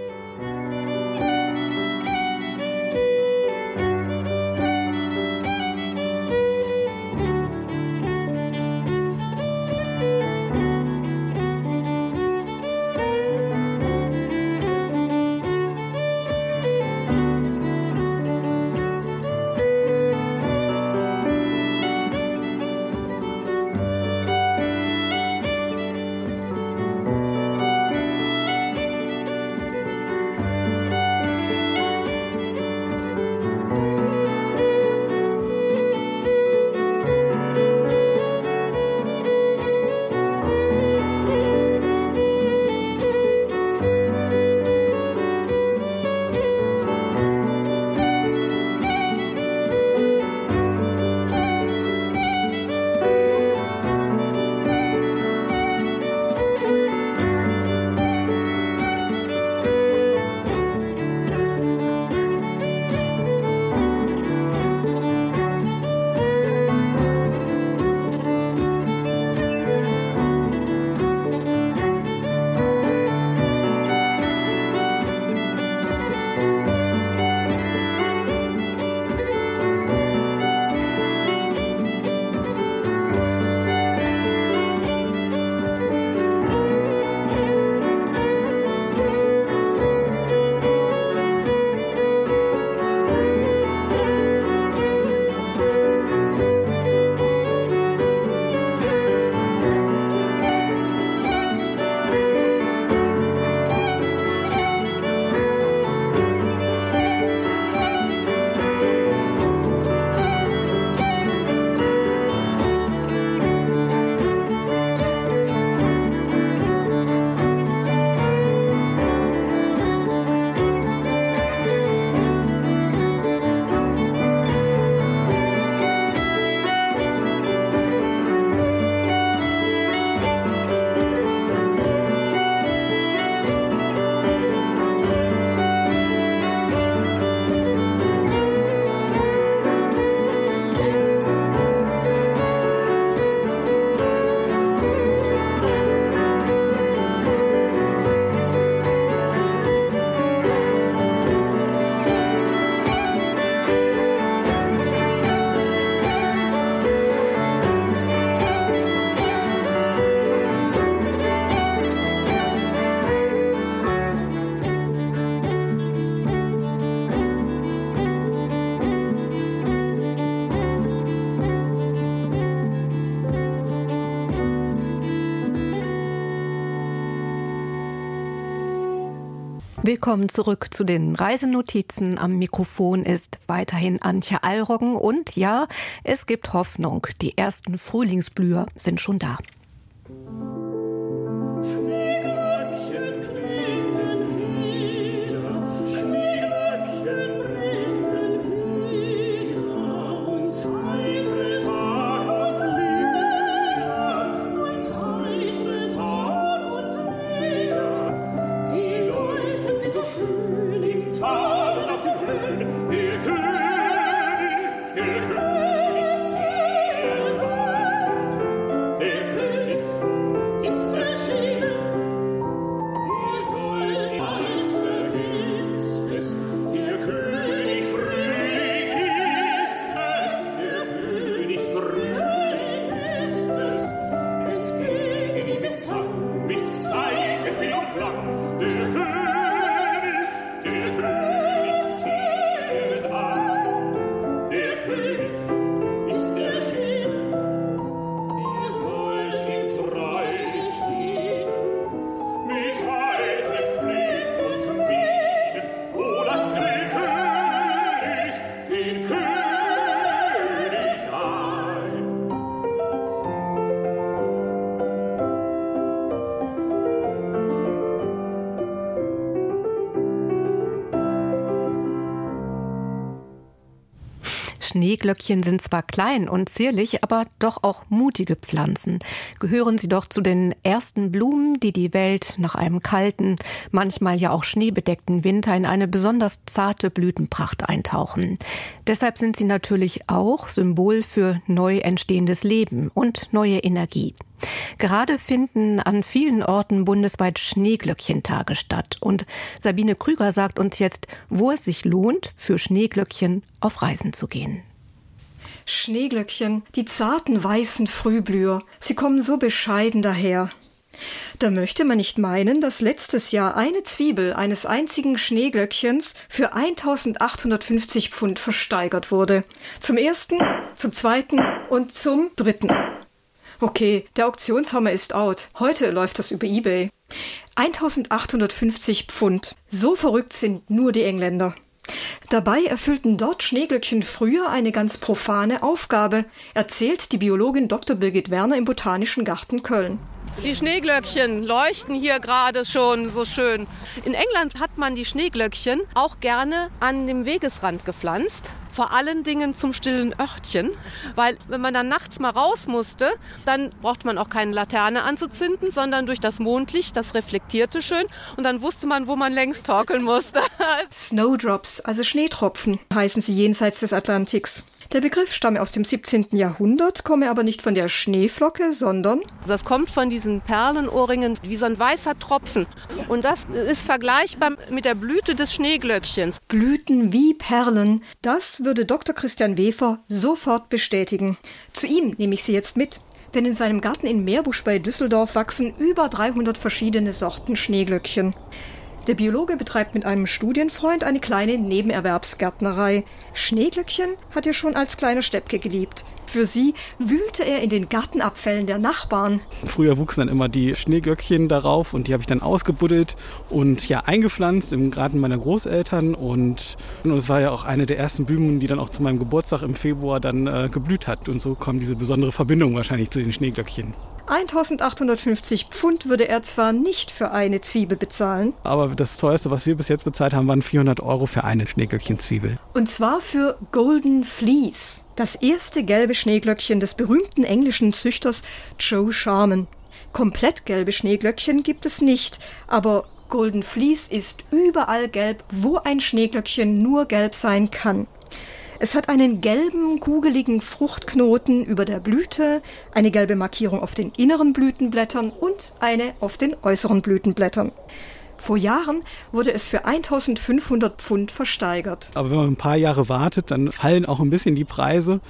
[179.87, 182.17] Willkommen zurück zu den Reisenotizen.
[182.17, 185.69] Am Mikrofon ist weiterhin Antje Allroggen und ja,
[186.03, 187.07] es gibt Hoffnung.
[187.21, 189.37] Die ersten Frühlingsblüher sind schon da.
[274.77, 278.99] Schneeglöckchen sind zwar klein und zierlich, aber doch auch mutige Pflanzen.
[279.39, 283.37] Gehören sie doch zu den ersten Blumen, die die Welt nach einem kalten,
[283.71, 288.37] manchmal ja auch schneebedeckten Winter in eine besonders zarte Blütenpracht eintauchen.
[288.85, 294.13] Deshalb sind sie natürlich auch Symbol für neu entstehendes Leben und neue Energie.
[294.77, 298.97] Gerade finden an vielen Orten bundesweit Schneeglöckchentage statt.
[298.99, 299.25] Und
[299.59, 304.61] Sabine Krüger sagt uns jetzt, wo es sich lohnt, für Schneeglöckchen auf Reisen zu gehen.
[305.67, 310.49] Schneeglöckchen, die zarten weißen Frühblüher, sie kommen so bescheiden daher.
[311.39, 318.09] Da möchte man nicht meinen, dass letztes Jahr eine Zwiebel eines einzigen Schneeglöckchens für 1850
[318.09, 319.43] Pfund versteigert wurde.
[319.79, 320.39] Zum ersten,
[320.75, 322.69] zum zweiten und zum dritten.
[323.59, 325.49] Okay, der Auktionshammer ist out.
[325.59, 326.89] Heute läuft das über eBay.
[327.55, 329.55] 1850 Pfund.
[329.67, 331.55] So verrückt sind nur die Engländer.
[332.29, 337.95] Dabei erfüllten dort Schneeglöckchen früher eine ganz profane Aufgabe, erzählt die Biologin Dr.
[337.95, 339.99] Birgit Werner im Botanischen Garten Köln.
[340.43, 343.65] Die Schneeglöckchen leuchten hier gerade schon so schön.
[344.05, 349.55] In England hat man die Schneeglöckchen auch gerne an dem Wegesrand gepflanzt vor allen Dingen
[349.55, 350.69] zum stillen Örtchen,
[351.15, 353.09] weil wenn man dann nachts mal raus musste,
[353.43, 358.43] dann braucht man auch keine Laterne anzuzünden, sondern durch das Mondlicht, das reflektierte schön und
[358.43, 360.41] dann wusste man, wo man längst torkeln musste.
[360.93, 364.63] Snowdrops, also Schneetropfen, heißen sie jenseits des Atlantiks.
[364.93, 366.27] Der Begriff stamme aus dem 17.
[366.31, 369.21] Jahrhundert, komme aber nicht von der Schneeflocke, sondern.
[369.45, 372.67] Das kommt von diesen Perlenohrringen wie so ein weißer Tropfen.
[373.09, 376.39] Und das ist vergleichbar mit der Blüte des Schneeglöckchens.
[376.47, 378.01] Blüten wie Perlen.
[378.21, 379.13] Das würde Dr.
[379.13, 381.37] Christian Wefer sofort bestätigen.
[381.73, 383.01] Zu ihm nehme ich Sie jetzt mit.
[383.33, 388.33] Denn in seinem Garten in Meerbusch bei Düsseldorf wachsen über 300 verschiedene Sorten Schneeglöckchen.
[389.07, 393.05] Der Biologe betreibt mit einem Studienfreund eine kleine Nebenerwerbsgärtnerei.
[393.33, 396.03] Schneeglöckchen hat er schon als kleiner Steppke geliebt.
[396.25, 399.39] Für sie wühlte er in den Gartenabfällen der Nachbarn.
[399.65, 403.15] Früher wuchsen dann immer die Schneeglöckchen darauf und die habe ich dann ausgebuddelt
[403.49, 407.97] und ja eingepflanzt im Garten meiner Großeltern und, und es war ja auch eine der
[407.97, 411.41] ersten Blumen, die dann auch zu meinem Geburtstag im Februar dann äh, geblüht hat und
[411.41, 413.93] so kommt diese besondere Verbindung wahrscheinlich zu den Schneeglöckchen.
[414.27, 418.53] 1850 Pfund würde er zwar nicht für eine Zwiebel bezahlen.
[418.63, 422.57] Aber das teuerste, was wir bis jetzt bezahlt haben, waren 400 Euro für eine Schneeglöckchenzwiebel.
[422.73, 425.01] Und zwar für Golden Fleece.
[425.15, 428.43] Das erste gelbe Schneeglöckchen des berühmten englischen Züchters
[428.79, 429.67] Joe Sharman.
[430.13, 436.73] Komplett gelbe Schneeglöckchen gibt es nicht, aber Golden Fleece ist überall gelb, wo ein Schneeglöckchen
[436.73, 438.07] nur gelb sein kann.
[438.79, 442.61] Es hat einen gelben, kugeligen Fruchtknoten über der Blüte,
[442.93, 447.71] eine gelbe Markierung auf den inneren Blütenblättern und eine auf den äußeren Blütenblättern.
[448.37, 452.11] Vor Jahren wurde es für 1500 Pfund versteigert.
[452.13, 455.21] Aber wenn man ein paar Jahre wartet, dann fallen auch ein bisschen die Preise.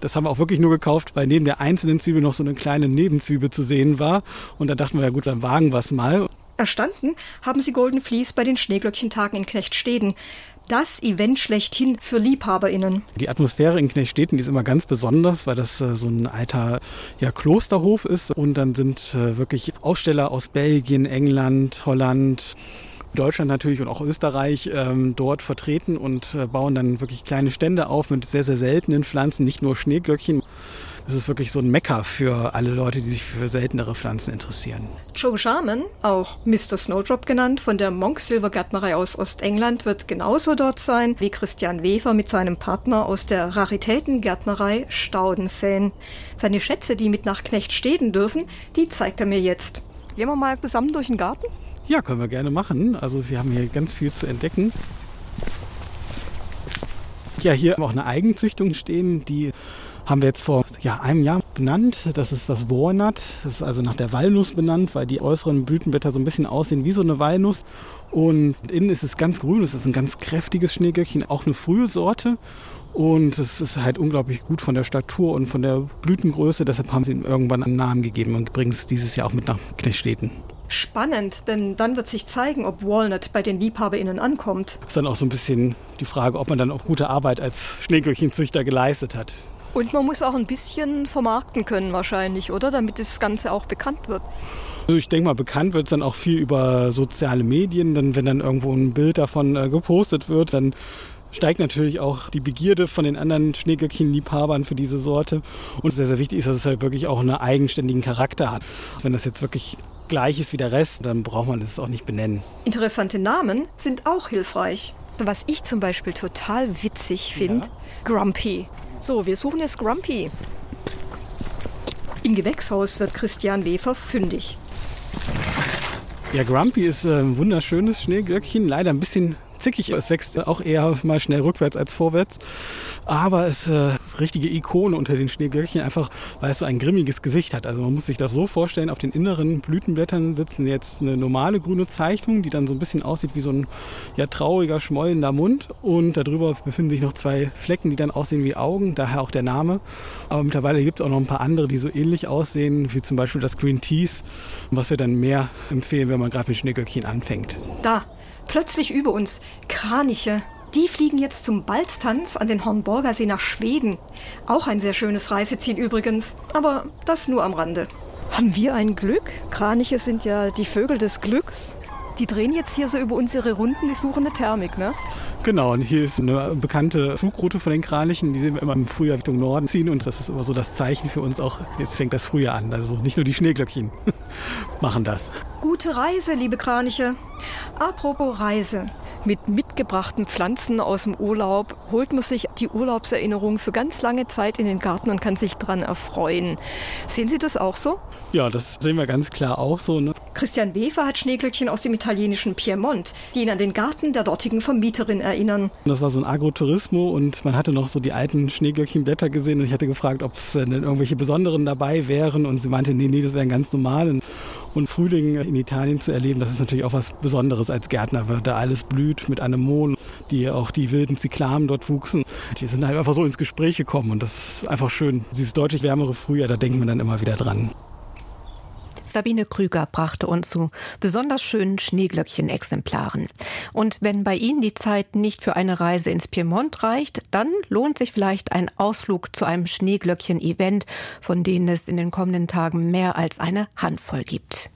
[0.00, 2.54] Das haben wir auch wirklich nur gekauft, weil neben der einzelnen Zwiebel noch so eine
[2.54, 4.24] kleine Nebenzwiebel zu sehen war.
[4.58, 6.28] Und da dachten wir, ja gut, dann wagen wir es mal.
[6.56, 10.14] Erstanden haben sie Golden Fleece bei den Schneeglöckchentagen in Knechtsteden
[10.68, 13.02] das Event schlechthin für LiebhaberInnen.
[13.16, 16.80] Die Atmosphäre in Knechtsteden die ist immer ganz besonders, weil das äh, so ein alter
[17.20, 18.30] ja, Klosterhof ist.
[18.30, 22.54] Und dann sind äh, wirklich Aussteller aus Belgien, England, Holland,
[23.14, 27.88] Deutschland natürlich und auch Österreich ähm, dort vertreten und äh, bauen dann wirklich kleine Stände
[27.88, 30.42] auf mit sehr, sehr seltenen Pflanzen, nicht nur Schneeglöckchen.
[31.08, 34.88] Es ist wirklich so ein Mecker für alle Leute, die sich für seltenere Pflanzen interessieren.
[35.14, 36.76] Joe Sharman, auch Mr.
[36.76, 41.84] Snowdrop genannt, von der Monk Silver Gärtnerei aus Ostengland, wird genauso dort sein wie Christian
[41.84, 45.92] Wefer mit seinem Partner aus der Raritätengärtnerei Staudenfan.
[46.38, 49.84] Seine Schätze, die mit nach Knecht stehen dürfen, die zeigt er mir jetzt.
[50.16, 51.46] Gehen wir mal zusammen durch den Garten?
[51.86, 52.96] Ja, können wir gerne machen.
[52.96, 54.72] Also wir haben hier ganz viel zu entdecken.
[57.42, 59.52] Ja, hier haben wir auch eine Eigenzüchtung stehen, die
[60.06, 62.08] haben wir jetzt vor ja, einem Jahr benannt.
[62.14, 63.20] Das ist das Walnut.
[63.42, 66.84] Das ist also nach der Walnuss benannt, weil die äußeren Blütenblätter so ein bisschen aussehen
[66.84, 67.64] wie so eine Walnuss.
[68.12, 69.62] Und innen ist es ganz grün.
[69.62, 72.38] Es ist ein ganz kräftiges Schneegöckchen, auch eine frühe Sorte.
[72.94, 76.64] Und es ist halt unglaublich gut von der Statur und von der Blütengröße.
[76.64, 79.48] Deshalb haben sie ihm irgendwann einen Namen gegeben und bringen es dieses Jahr auch mit
[79.48, 80.30] nach Knechtsteden.
[80.68, 84.78] Spannend, denn dann wird sich zeigen, ob Walnut bei den LiebhaberInnen ankommt.
[84.80, 87.40] Das ist dann auch so ein bisschen die Frage, ob man dann auch gute Arbeit
[87.40, 89.34] als Schneegöckchenzüchter geleistet hat.
[89.74, 92.70] Und man muss auch ein bisschen vermarkten können wahrscheinlich, oder?
[92.70, 94.22] Damit das Ganze auch bekannt wird.
[94.88, 97.94] Also ich denke mal, bekannt wird es dann auch viel über soziale Medien.
[97.94, 100.74] Dann, wenn dann irgendwo ein Bild davon äh, gepostet wird, dann
[101.32, 105.42] steigt natürlich auch die Begierde von den anderen Schneeglöckchen-Liebhabern für diese Sorte.
[105.82, 108.62] Und sehr, sehr wichtig ist, dass es halt wirklich auch einen eigenständigen Charakter hat.
[109.02, 109.76] Wenn das jetzt wirklich
[110.08, 112.42] gleich ist wie der Rest, dann braucht man es auch nicht benennen.
[112.64, 114.94] Interessante Namen sind auch hilfreich.
[115.18, 117.72] Was ich zum Beispiel total witzig finde, ja.
[118.04, 118.68] Grumpy.
[119.06, 120.32] So, wir suchen jetzt Grumpy.
[122.24, 124.58] Im Gewächshaus wird Christian Wefer fündig.
[126.32, 129.36] Ja, Grumpy ist ein wunderschönes Schneeglöckchen, leider ein bisschen
[129.66, 129.90] zickig.
[129.90, 132.38] Es wächst auch eher mal schnell rückwärts als vorwärts.
[133.04, 136.08] Aber es äh, ist richtige Ikone unter den Schneeglöckchen, einfach
[136.40, 137.66] weil es so ein grimmiges Gesicht hat.
[137.66, 141.58] Also man muss sich das so vorstellen, auf den inneren Blütenblättern sitzen jetzt eine normale
[141.58, 143.66] grüne Zeichnung, die dann so ein bisschen aussieht wie so ein
[144.16, 145.68] ja, trauriger, schmollender Mund.
[145.82, 149.42] Und darüber befinden sich noch zwei Flecken, die dann aussehen wie Augen, daher auch der
[149.42, 149.80] Name.
[150.28, 153.16] Aber mittlerweile gibt es auch noch ein paar andere, die so ähnlich aussehen, wie zum
[153.16, 154.22] Beispiel das Green Teas,
[154.70, 157.58] was wir dann mehr empfehlen, wenn man gerade mit Schneeglöckchen anfängt.
[157.82, 158.04] Da,
[158.46, 160.42] plötzlich über uns, Kraniche.
[160.74, 163.98] Die fliegen jetzt zum Balztanz an den Hornborger See nach Schweden.
[164.46, 167.88] Auch ein sehr schönes Reiseziel übrigens, aber das nur am Rande.
[168.30, 169.30] Haben wir ein Glück?
[169.50, 171.76] Kraniche sind ja die Vögel des Glücks.
[172.18, 174.94] Die drehen jetzt hier so über unsere Runden, die suchen eine Thermik, ne?
[175.42, 178.86] Genau, und hier ist eine bekannte Flugroute von den Kranichen, die sehen wir immer im
[178.86, 181.94] Frühjahr Richtung Norden ziehen und das ist immer so das Zeichen für uns auch, jetzt
[181.94, 182.72] fängt das Frühjahr an.
[182.72, 183.90] Also nicht nur die Schneeglöckchen
[184.80, 185.30] machen das.
[185.60, 187.16] Gute Reise, liebe Kraniche.
[187.78, 188.86] Apropos Reise.
[189.26, 194.58] Mit mitgebrachten Pflanzen aus dem Urlaub holt man sich die Urlaubserinnerung für ganz lange Zeit
[194.58, 196.56] in den Garten und kann sich dran erfreuen.
[197.08, 197.98] Sehen Sie das auch so?
[198.36, 199.98] Ja, das sehen wir ganz klar auch so.
[199.98, 200.12] Ne?
[200.34, 204.60] Christian Wefer hat Schneeglöckchen aus dem italienischen Piemont, die ihn an den Garten der dortigen
[204.60, 205.70] Vermieterin erinnern.
[205.86, 209.64] Das war so ein Agroturismo und man hatte noch so die alten Schneeglöckchenblätter gesehen und
[209.64, 213.22] ich hatte gefragt, ob es denn irgendwelche besonderen dabei wären und sie meinte, nee, nee,
[213.22, 214.20] das wären ganz normal.
[214.74, 218.42] Und Frühling in Italien zu erleben, das ist natürlich auch was Besonderes als Gärtner, weil
[218.42, 219.96] da alles blüht mit Anemonen,
[220.30, 222.22] die auch die wilden Zyklamen dort wuchsen.
[222.60, 225.24] Die sind halt einfach so ins Gespräch gekommen und das ist einfach schön.
[225.32, 227.70] Dieses deutlich wärmere Frühjahr, da denken wir dann immer wieder dran.
[229.06, 233.28] Sabine Krüger brachte uns zu besonders schönen Schneeglöckchen-Exemplaren.
[233.72, 237.98] Und wenn bei Ihnen die Zeit nicht für eine Reise ins Piemont reicht, dann lohnt
[237.98, 240.86] sich vielleicht ein Ausflug zu einem Schneeglöckchen-Event,
[241.20, 244.70] von denen es in den kommenden Tagen mehr als eine Handvoll gibt.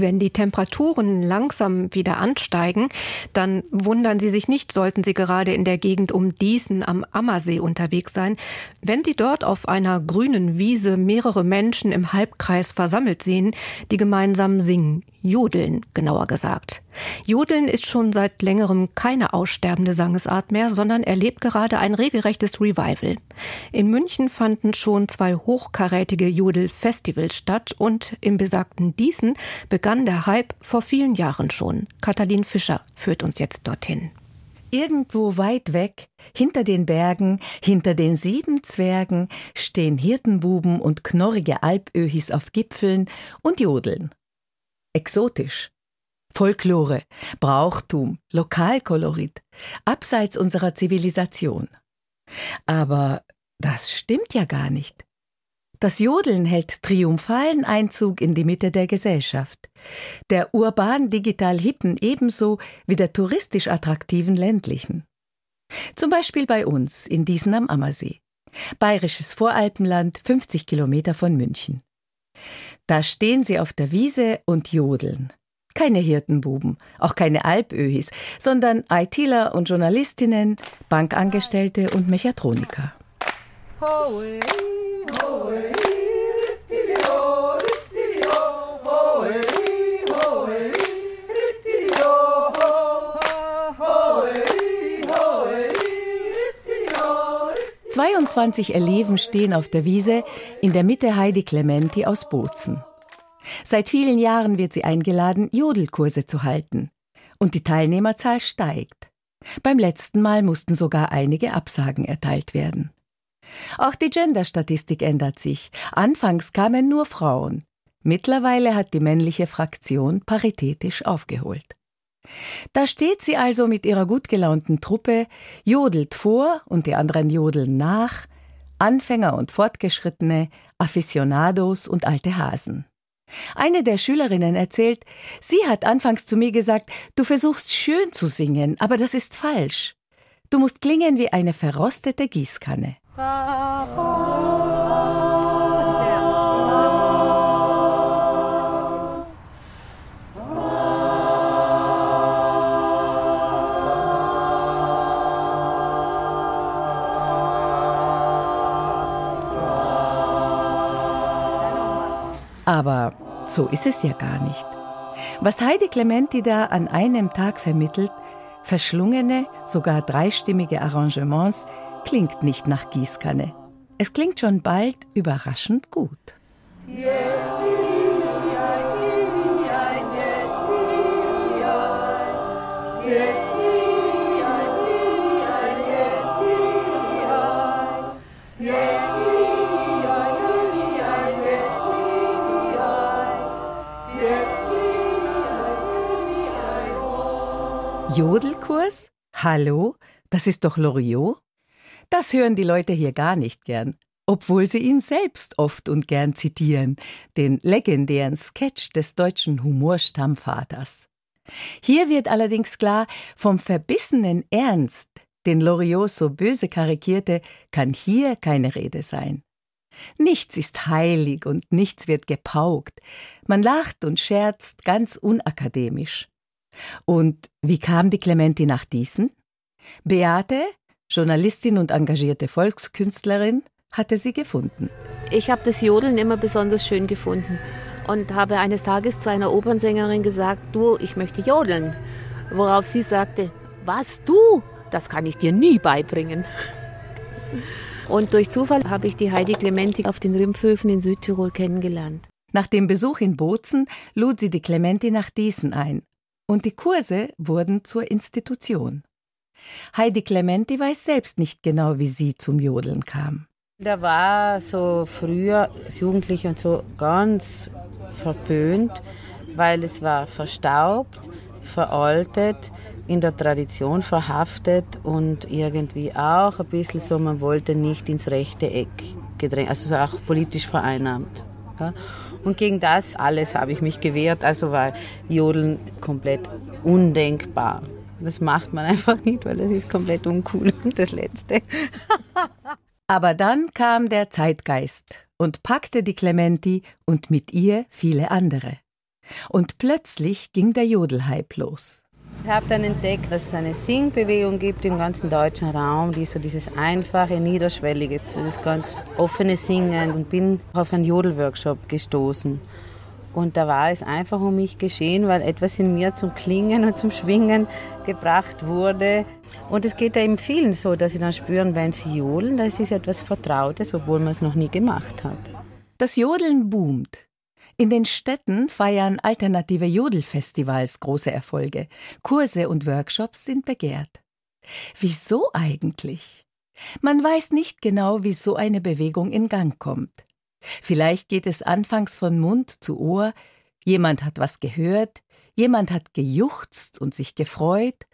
[0.00, 2.88] Wenn die Temperaturen langsam wieder ansteigen,
[3.32, 7.60] dann wundern Sie sich nicht, sollten Sie gerade in der Gegend um Diesen am Ammersee
[7.60, 8.36] unterwegs sein,
[8.82, 13.52] wenn Sie dort auf einer grünen Wiese mehrere Menschen im Halbkreis versammelt sehen,
[13.90, 15.02] die gemeinsam singen.
[15.20, 16.82] Jodeln, genauer gesagt.
[17.26, 23.16] Jodeln ist schon seit längerem keine aussterbende Sangesart mehr, sondern erlebt gerade ein regelrechtes Revival.
[23.72, 29.34] In München fanden schon zwei hochkarätige Jodel-Festivals statt und im besagten Diesen
[29.68, 31.86] begann der Hype vor vielen Jahren schon.
[32.00, 34.10] Katalin Fischer führt uns jetzt dorthin.
[34.70, 42.30] Irgendwo weit weg, hinter den Bergen, hinter den sieben Zwergen, stehen Hirtenbuben und knorrige Alpöhis
[42.30, 43.08] auf Gipfeln
[43.40, 44.10] und jodeln
[44.94, 45.70] exotisch.
[46.34, 47.02] Folklore,
[47.40, 49.42] Brauchtum, Lokalkolorit,
[49.84, 51.68] abseits unserer Zivilisation.
[52.66, 53.24] Aber
[53.60, 55.04] das stimmt ja gar nicht.
[55.80, 59.70] Das Jodeln hält triumphalen Einzug in die Mitte der Gesellschaft,
[60.28, 65.04] der urban-digital hippen ebenso wie der touristisch attraktiven ländlichen.
[65.94, 68.20] Zum Beispiel bei uns in Diesen am Ammersee,
[68.80, 71.82] bayerisches Voralpenland, 50 Kilometer von München.
[72.88, 75.30] Da stehen sie auf der Wiese und jodeln.
[75.74, 80.56] Keine Hirtenbuben, auch keine Alpöhis, sondern ITler und Journalistinnen,
[80.88, 82.94] Bankangestellte und Mechatroniker.
[83.82, 84.40] Hohe,
[85.22, 85.70] hohe,
[86.64, 88.32] rittilio, rittilio,
[88.86, 89.40] hohe,
[90.16, 90.72] hohe,
[91.28, 92.14] rittilio,
[92.56, 93.12] hohe,
[93.78, 94.32] hohe,
[96.32, 97.08] rittilio.
[97.98, 100.22] 22 Eleven stehen auf der Wiese,
[100.62, 102.84] in der Mitte Heidi Clementi aus Bozen.
[103.64, 106.90] Seit vielen Jahren wird sie eingeladen, Jodelkurse zu halten.
[107.40, 109.10] Und die Teilnehmerzahl steigt.
[109.64, 112.92] Beim letzten Mal mussten sogar einige Absagen erteilt werden.
[113.78, 115.72] Auch die Genderstatistik ändert sich.
[115.90, 117.64] Anfangs kamen nur Frauen.
[118.04, 121.74] Mittlerweile hat die männliche Fraktion paritätisch aufgeholt.
[122.72, 125.26] Da steht sie also mit ihrer gut gelaunten Truppe,
[125.64, 128.26] jodelt vor und die anderen jodeln nach,
[128.78, 130.48] Anfänger und Fortgeschrittene,
[130.78, 132.86] Aficionados und alte Hasen.
[133.54, 135.04] Eine der Schülerinnen erzählt,
[135.40, 139.94] sie hat anfangs zu mir gesagt, du versuchst schön zu singen, aber das ist falsch.
[140.50, 142.96] Du musst klingen wie eine verrostete Gießkanne.
[162.68, 163.14] Aber
[163.46, 164.66] so ist es ja gar nicht.
[165.40, 168.12] Was Heidi Clementi da an einem Tag vermittelt,
[168.62, 171.64] verschlungene, sogar dreistimmige Arrangements,
[172.04, 173.54] klingt nicht nach Gießkanne.
[173.96, 176.18] Es klingt schon bald überraschend gut.
[198.18, 199.12] Jodelkurs?
[199.32, 199.94] Hallo?
[200.28, 201.38] Das ist doch Loriot?
[202.10, 203.96] Das hören die Leute hier gar nicht gern,
[204.26, 206.96] obwohl sie ihn selbst oft und gern zitieren,
[207.36, 211.08] den legendären Sketch des deutschen Humorstammvaters.
[211.80, 213.06] Hier wird allerdings klar,
[213.36, 215.10] vom verbissenen Ernst,
[215.46, 217.40] den Loriot so böse karikierte,
[217.70, 219.44] kann hier keine Rede sein.
[220.18, 222.98] Nichts ist heilig und nichts wird gepaukt.
[223.46, 226.28] Man lacht und scherzt ganz unakademisch.
[227.04, 229.30] Und wie kam die Clementi nach diesen?
[230.04, 230.60] Beate,
[231.10, 234.90] Journalistin und engagierte Volkskünstlerin, hatte sie gefunden.
[235.30, 237.58] Ich habe das Jodeln immer besonders schön gefunden
[238.06, 241.94] und habe eines Tages zu einer Opernsängerin gesagt, du, ich möchte jodeln.
[242.50, 243.50] Worauf sie sagte,
[243.84, 244.62] was du?
[244.90, 246.44] Das kann ich dir nie beibringen.
[248.08, 252.26] Und durch Zufall habe ich die Heidi Clementi auf den Rimpfhöfen in Südtirol kennengelernt.
[252.52, 256.02] Nach dem Besuch in Bozen lud sie die Clementi nach Diesen ein
[256.48, 259.02] und die Kurse wurden zur Institution.
[259.96, 263.46] Heidi Clementi weiß selbst nicht genau, wie sie zum Jodeln kam.
[263.80, 267.70] Da war so früher als Jugendliche und so ganz
[268.10, 269.02] verpönt,
[269.54, 271.20] weil es war verstaubt,
[271.62, 272.72] veraltet,
[273.06, 278.70] in der Tradition verhaftet und irgendwie auch ein bisschen so, man wollte nicht ins rechte
[278.70, 278.88] Eck
[279.38, 281.44] gedrängt, also auch politisch vereinnahmt.
[281.80, 281.94] Ja.
[282.44, 284.44] Und gegen das alles habe ich mich gewehrt.
[284.44, 284.94] Also war
[285.28, 286.48] Jodeln komplett
[286.84, 287.82] undenkbar.
[288.20, 290.72] Das macht man einfach nicht, weil das ist komplett uncool.
[290.94, 291.62] Das Letzte.
[293.06, 298.76] Aber dann kam der Zeitgeist und packte die Clementi und mit ihr viele andere.
[299.48, 302.02] Und plötzlich ging der Jodelhype los.
[302.44, 306.38] Ich habe dann entdeckt, dass es eine Singbewegung gibt im ganzen deutschen Raum, die so
[306.38, 312.60] dieses einfache, niederschwellige, so das ganz offene Singen und bin auf einen Jodelworkshop gestoßen.
[313.34, 316.96] Und da war es einfach um mich geschehen, weil etwas in mir zum Klingen und
[316.96, 317.66] zum Schwingen
[318.06, 319.26] gebracht wurde.
[319.68, 322.80] Und es geht ja eben vielen so, dass sie dann spüren, wenn sie jodeln, das
[322.80, 325.38] ist etwas Vertrautes, obwohl man es noch nie gemacht hat.
[325.98, 327.27] Das Jodeln boomt.
[327.80, 331.86] In den Städten feiern alternative Jodelfestivals große Erfolge.
[332.22, 334.10] Kurse und Workshops sind begehrt.
[334.98, 336.44] Wieso eigentlich?
[337.02, 340.26] Man weiß nicht genau, wie so eine Bewegung in Gang kommt.
[340.60, 343.32] Vielleicht geht es anfangs von Mund zu Ohr,
[343.84, 345.22] jemand hat was gehört,
[345.54, 348.06] jemand hat gejuchzt und sich gefreut,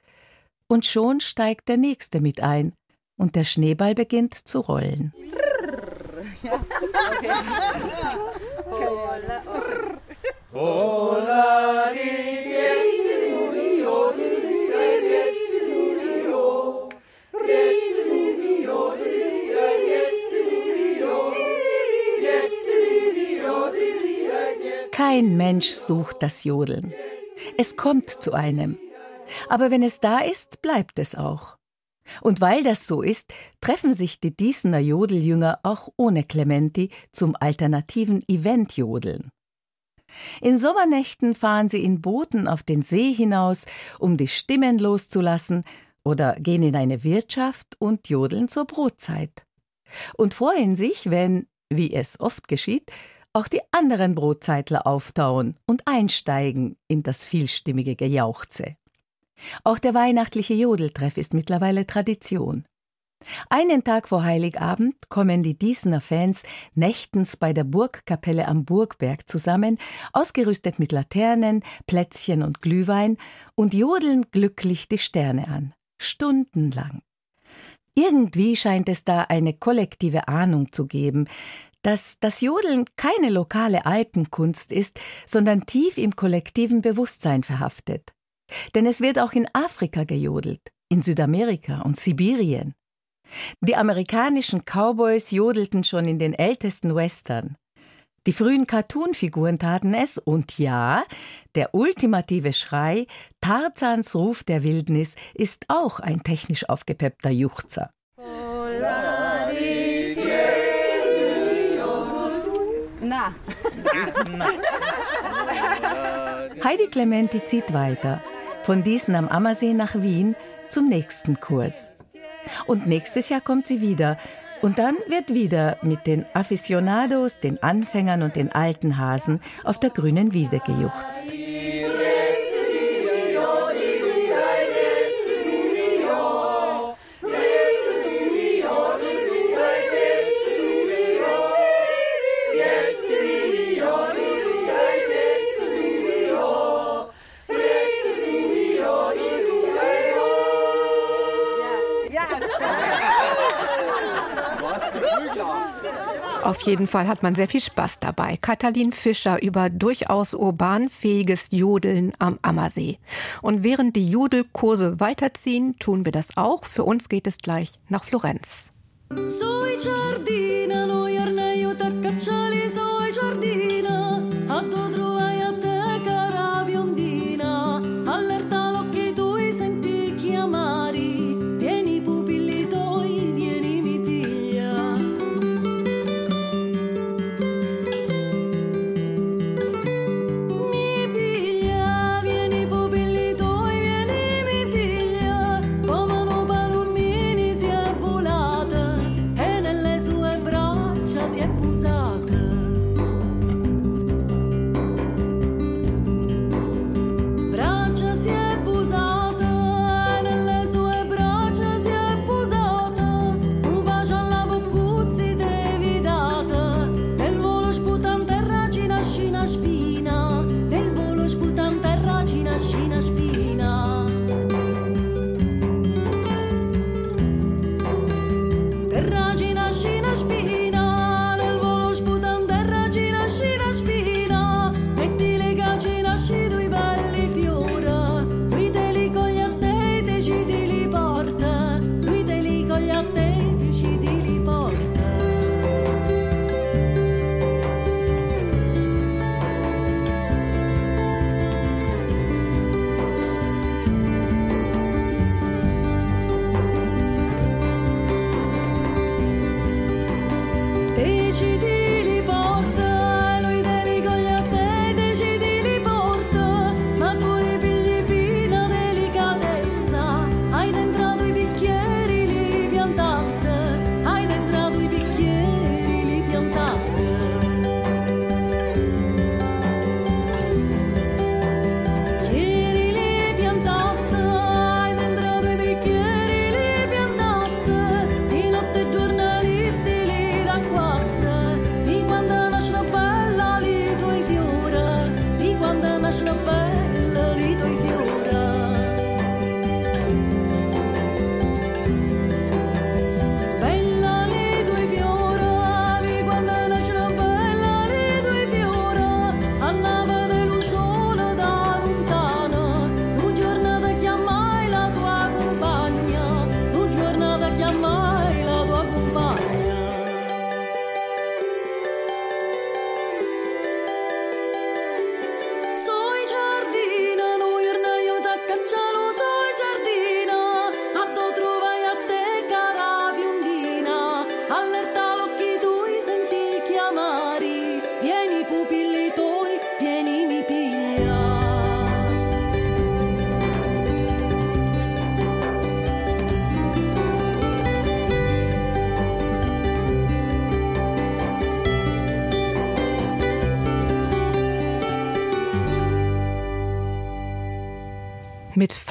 [0.67, 2.75] und schon steigt der Nächste mit ein,
[3.17, 5.15] und der Schneeball beginnt zu rollen.
[6.43, 7.31] Ja, okay.
[24.91, 26.93] Kein Mensch sucht das Jodeln.
[27.57, 28.79] Es kommt zu einem.
[29.49, 31.57] Aber wenn es da ist, bleibt es auch.
[32.21, 38.23] Und weil das so ist, treffen sich die Diesener Jodeljünger auch ohne Clementi zum alternativen
[38.29, 39.31] Event-Jodeln.
[40.41, 43.65] In Sommernächten fahren sie in Booten auf den See hinaus,
[43.99, 45.65] um die Stimmen loszulassen,
[46.05, 49.47] oder gehen in eine Wirtschaft und jodeln zur Brotzeit.
[50.17, 52.91] Und freuen sich, wenn, wie es oft geschieht,
[53.33, 58.77] auch die anderen Brotzeitler auftauen und einsteigen in das vielstimmige Gejauchze.
[59.63, 62.65] Auch der weihnachtliche Jodeltreff ist mittlerweile Tradition.
[63.49, 66.43] Einen Tag vor Heiligabend kommen die Diesener Fans
[66.75, 69.79] nächtens bei der Burgkapelle am Burgberg zusammen,
[70.13, 73.17] ausgerüstet mit Laternen, Plätzchen und Glühwein
[73.55, 75.73] und jodeln glücklich die Sterne an.
[75.99, 77.03] Stundenlang.
[77.95, 81.27] Irgendwie scheint es da eine kollektive Ahnung zu geben,
[81.83, 88.15] dass das Jodeln keine lokale Alpenkunst ist, sondern tief im kollektiven Bewusstsein verhaftet.
[88.75, 92.75] Denn es wird auch in Afrika gejodelt, in Südamerika und Sibirien.
[93.61, 97.57] Die amerikanischen Cowboys jodelten schon in den ältesten Western.
[98.27, 101.05] Die frühen Cartoonfiguren taten es und ja,
[101.55, 103.07] der ultimative Schrei,
[103.43, 107.91] Tarzans Ruf der Wildnis, ist auch ein technisch aufgepeppter Juchzer.
[113.03, 113.35] Na.
[116.65, 118.23] Heidi Clementi zieht weiter,
[118.65, 120.35] von diesen am Ammersee nach Wien
[120.69, 121.93] zum nächsten Kurs.
[122.67, 124.19] Und nächstes Jahr kommt sie wieder.
[124.63, 129.91] Und dann wird wieder mit den Aficionados, den Anfängern und den alten Hasen auf der
[129.91, 131.25] grünen Wiese gejuchzt.
[156.45, 158.37] Auf jeden Fall hat man sehr viel Spaß dabei.
[158.37, 162.99] Katalin Fischer über durchaus urbanfähiges Jodeln am Ammersee.
[163.41, 166.67] Und während die Jodelkurse weiterziehen, tun wir das auch.
[166.67, 168.71] Für uns geht es gleich nach Florenz.
[169.25, 169.79] Sui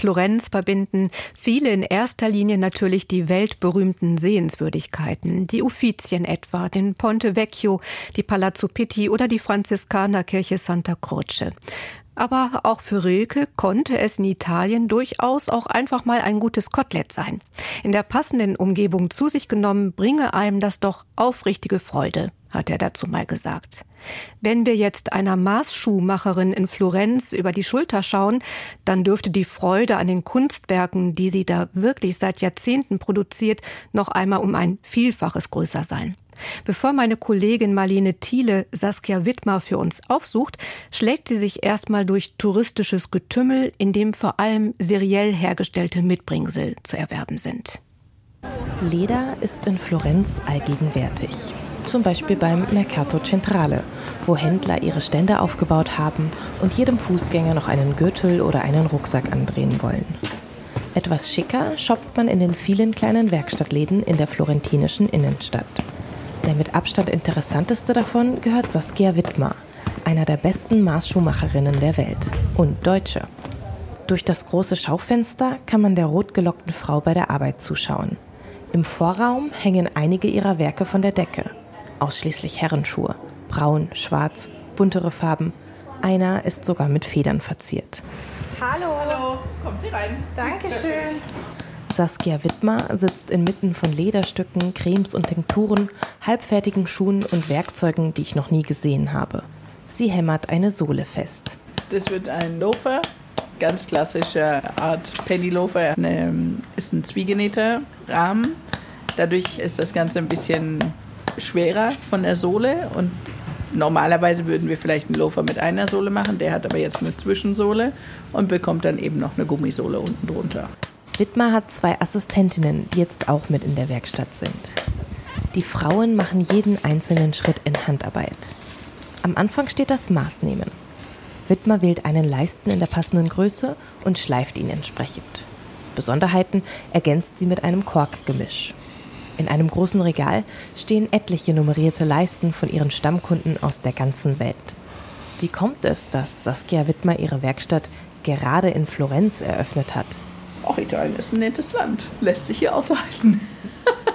[0.04, 7.38] Florenz verbinden viele in erster Linie natürlich die weltberühmten Sehenswürdigkeiten, die Uffizien etwa, den Ponte
[7.38, 7.80] Vecchio,
[8.18, 11.51] die Palazzo Pitti oder die Franziskanerkirche Santa Croce.
[12.16, 17.14] Aber auch für Rilke konnte es in Italien durchaus auch einfach mal ein gutes Kotelett
[17.14, 17.39] sein.
[17.82, 22.78] In der passenden Umgebung zu sich genommen, bringe einem das doch aufrichtige Freude, hat er
[22.78, 23.86] dazu mal gesagt.
[24.41, 28.39] Wenn wir jetzt einer Maßschuhmacherin in Florenz über die Schulter schauen,
[28.86, 34.10] dann dürfte die Freude an den Kunstwerken, die sie da wirklich seit Jahrzehnten produziert, noch
[34.10, 36.16] einmal um ein Vielfaches größer sein.
[36.66, 40.58] Bevor meine Kollegin Marlene Thiele Saskia Wittmer für uns aufsucht,
[40.91, 46.97] schlägt sie sich erstmal durch touristisches Getümmel, in dem vor allem seriell hergestellte Mitbringsel zu
[46.97, 47.82] erwerben sind.
[48.82, 51.54] Leder ist in Florenz allgegenwärtig
[51.84, 53.84] zum Beispiel beim Mercato Centrale,
[54.26, 56.32] wo Händler ihre Stände aufgebaut haben
[56.62, 60.06] und jedem Fußgänger noch einen Gürtel oder einen Rucksack andrehen wollen.
[60.96, 65.66] Etwas schicker shoppt man in den vielen kleinen Werkstattläden in der florentinischen Innenstadt.
[66.46, 69.56] Der mit Abstand interessanteste davon gehört Saskia Wittmer,
[70.06, 73.22] einer der besten Maßschuhmacherinnen der Welt und Deutsche.
[74.08, 78.18] Durch das große Schaufenster kann man der rotgelockten Frau bei der Arbeit zuschauen.
[78.74, 81.46] Im Vorraum hängen einige ihrer Werke von der Decke
[82.04, 83.16] ausschließlich Herrenschuhe.
[83.47, 85.54] Braun, schwarz, buntere Farben.
[86.01, 88.04] Einer ist sogar mit Federn verziert.
[88.60, 88.93] Hallo.
[88.97, 90.22] Hallo, kommen Sie rein.
[90.36, 91.22] Dankeschön.
[91.95, 95.89] Saskia Wittmer sitzt inmitten von Lederstücken, Cremes und Tinkturen,
[96.26, 99.43] halbfertigen Schuhen und Werkzeugen, die ich noch nie gesehen habe.
[99.88, 101.56] Sie hämmert eine Sohle fest.
[101.89, 103.01] Das wird ein Loafer,
[103.60, 105.95] ganz klassische Art Penny-Loafer.
[106.76, 108.56] Ist ein zwiegenähter Rahmen.
[109.16, 110.80] Dadurch ist das Ganze ein bisschen
[111.38, 113.12] schwerer von der Sohle und
[113.74, 117.16] normalerweise würden wir vielleicht einen Loafer mit einer Sohle machen, der hat aber jetzt eine
[117.16, 117.94] Zwischensohle
[118.32, 120.70] und bekommt dann eben noch eine Gummisohle unten drunter.
[121.18, 124.72] Wittmer hat zwei Assistentinnen, die jetzt auch mit in der Werkstatt sind.
[125.56, 128.32] Die Frauen machen jeden einzelnen Schritt in Handarbeit.
[129.22, 130.70] Am Anfang steht das Maßnehmen.
[131.48, 135.46] Wittmer wählt einen Leisten in der passenden Größe und schleift ihn entsprechend.
[135.96, 138.74] Besonderheiten ergänzt sie mit einem Korkgemisch.
[139.38, 140.44] In einem großen Regal
[140.78, 144.56] stehen etliche nummerierte Leisten von ihren Stammkunden aus der ganzen Welt.
[145.40, 147.90] Wie kommt es, dass Saskia Wittmer ihre Werkstatt
[148.24, 150.06] gerade in Florenz eröffnet hat?
[150.64, 153.42] Auch Italien ist ein nettes Land, lässt sich hier aushalten.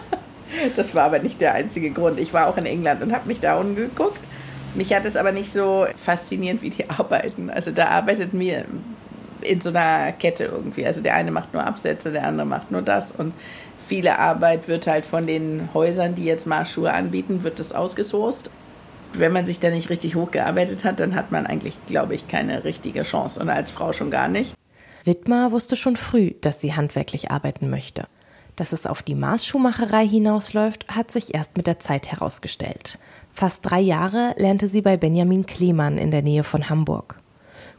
[0.77, 2.19] das war aber nicht der einzige Grund.
[2.19, 4.21] Ich war auch in England und habe mich da umgeguckt.
[4.75, 7.51] Mich hat es aber nicht so faszinierend wie die arbeiten.
[7.51, 8.65] Also da arbeitet mir
[9.41, 10.87] in so einer Kette irgendwie.
[10.87, 13.33] Also der eine macht nur Absätze, der andere macht nur das und
[13.89, 18.51] viele Arbeit wird halt von den Häusern, die jetzt Marschschuhe anbieten, wird das ausgesourced.
[19.15, 22.65] Wenn man sich da nicht richtig hochgearbeitet hat, dann hat man eigentlich, glaube ich, keine
[22.65, 24.55] richtige Chance und als Frau schon gar nicht.
[25.05, 28.07] Wittmer wusste schon früh, dass sie handwerklich arbeiten möchte.
[28.57, 32.99] Dass es auf die Maßschuhmacherei hinausläuft, hat sich erst mit der Zeit herausgestellt.
[33.33, 37.21] Fast drei Jahre lernte sie bei Benjamin Klemann in der Nähe von Hamburg.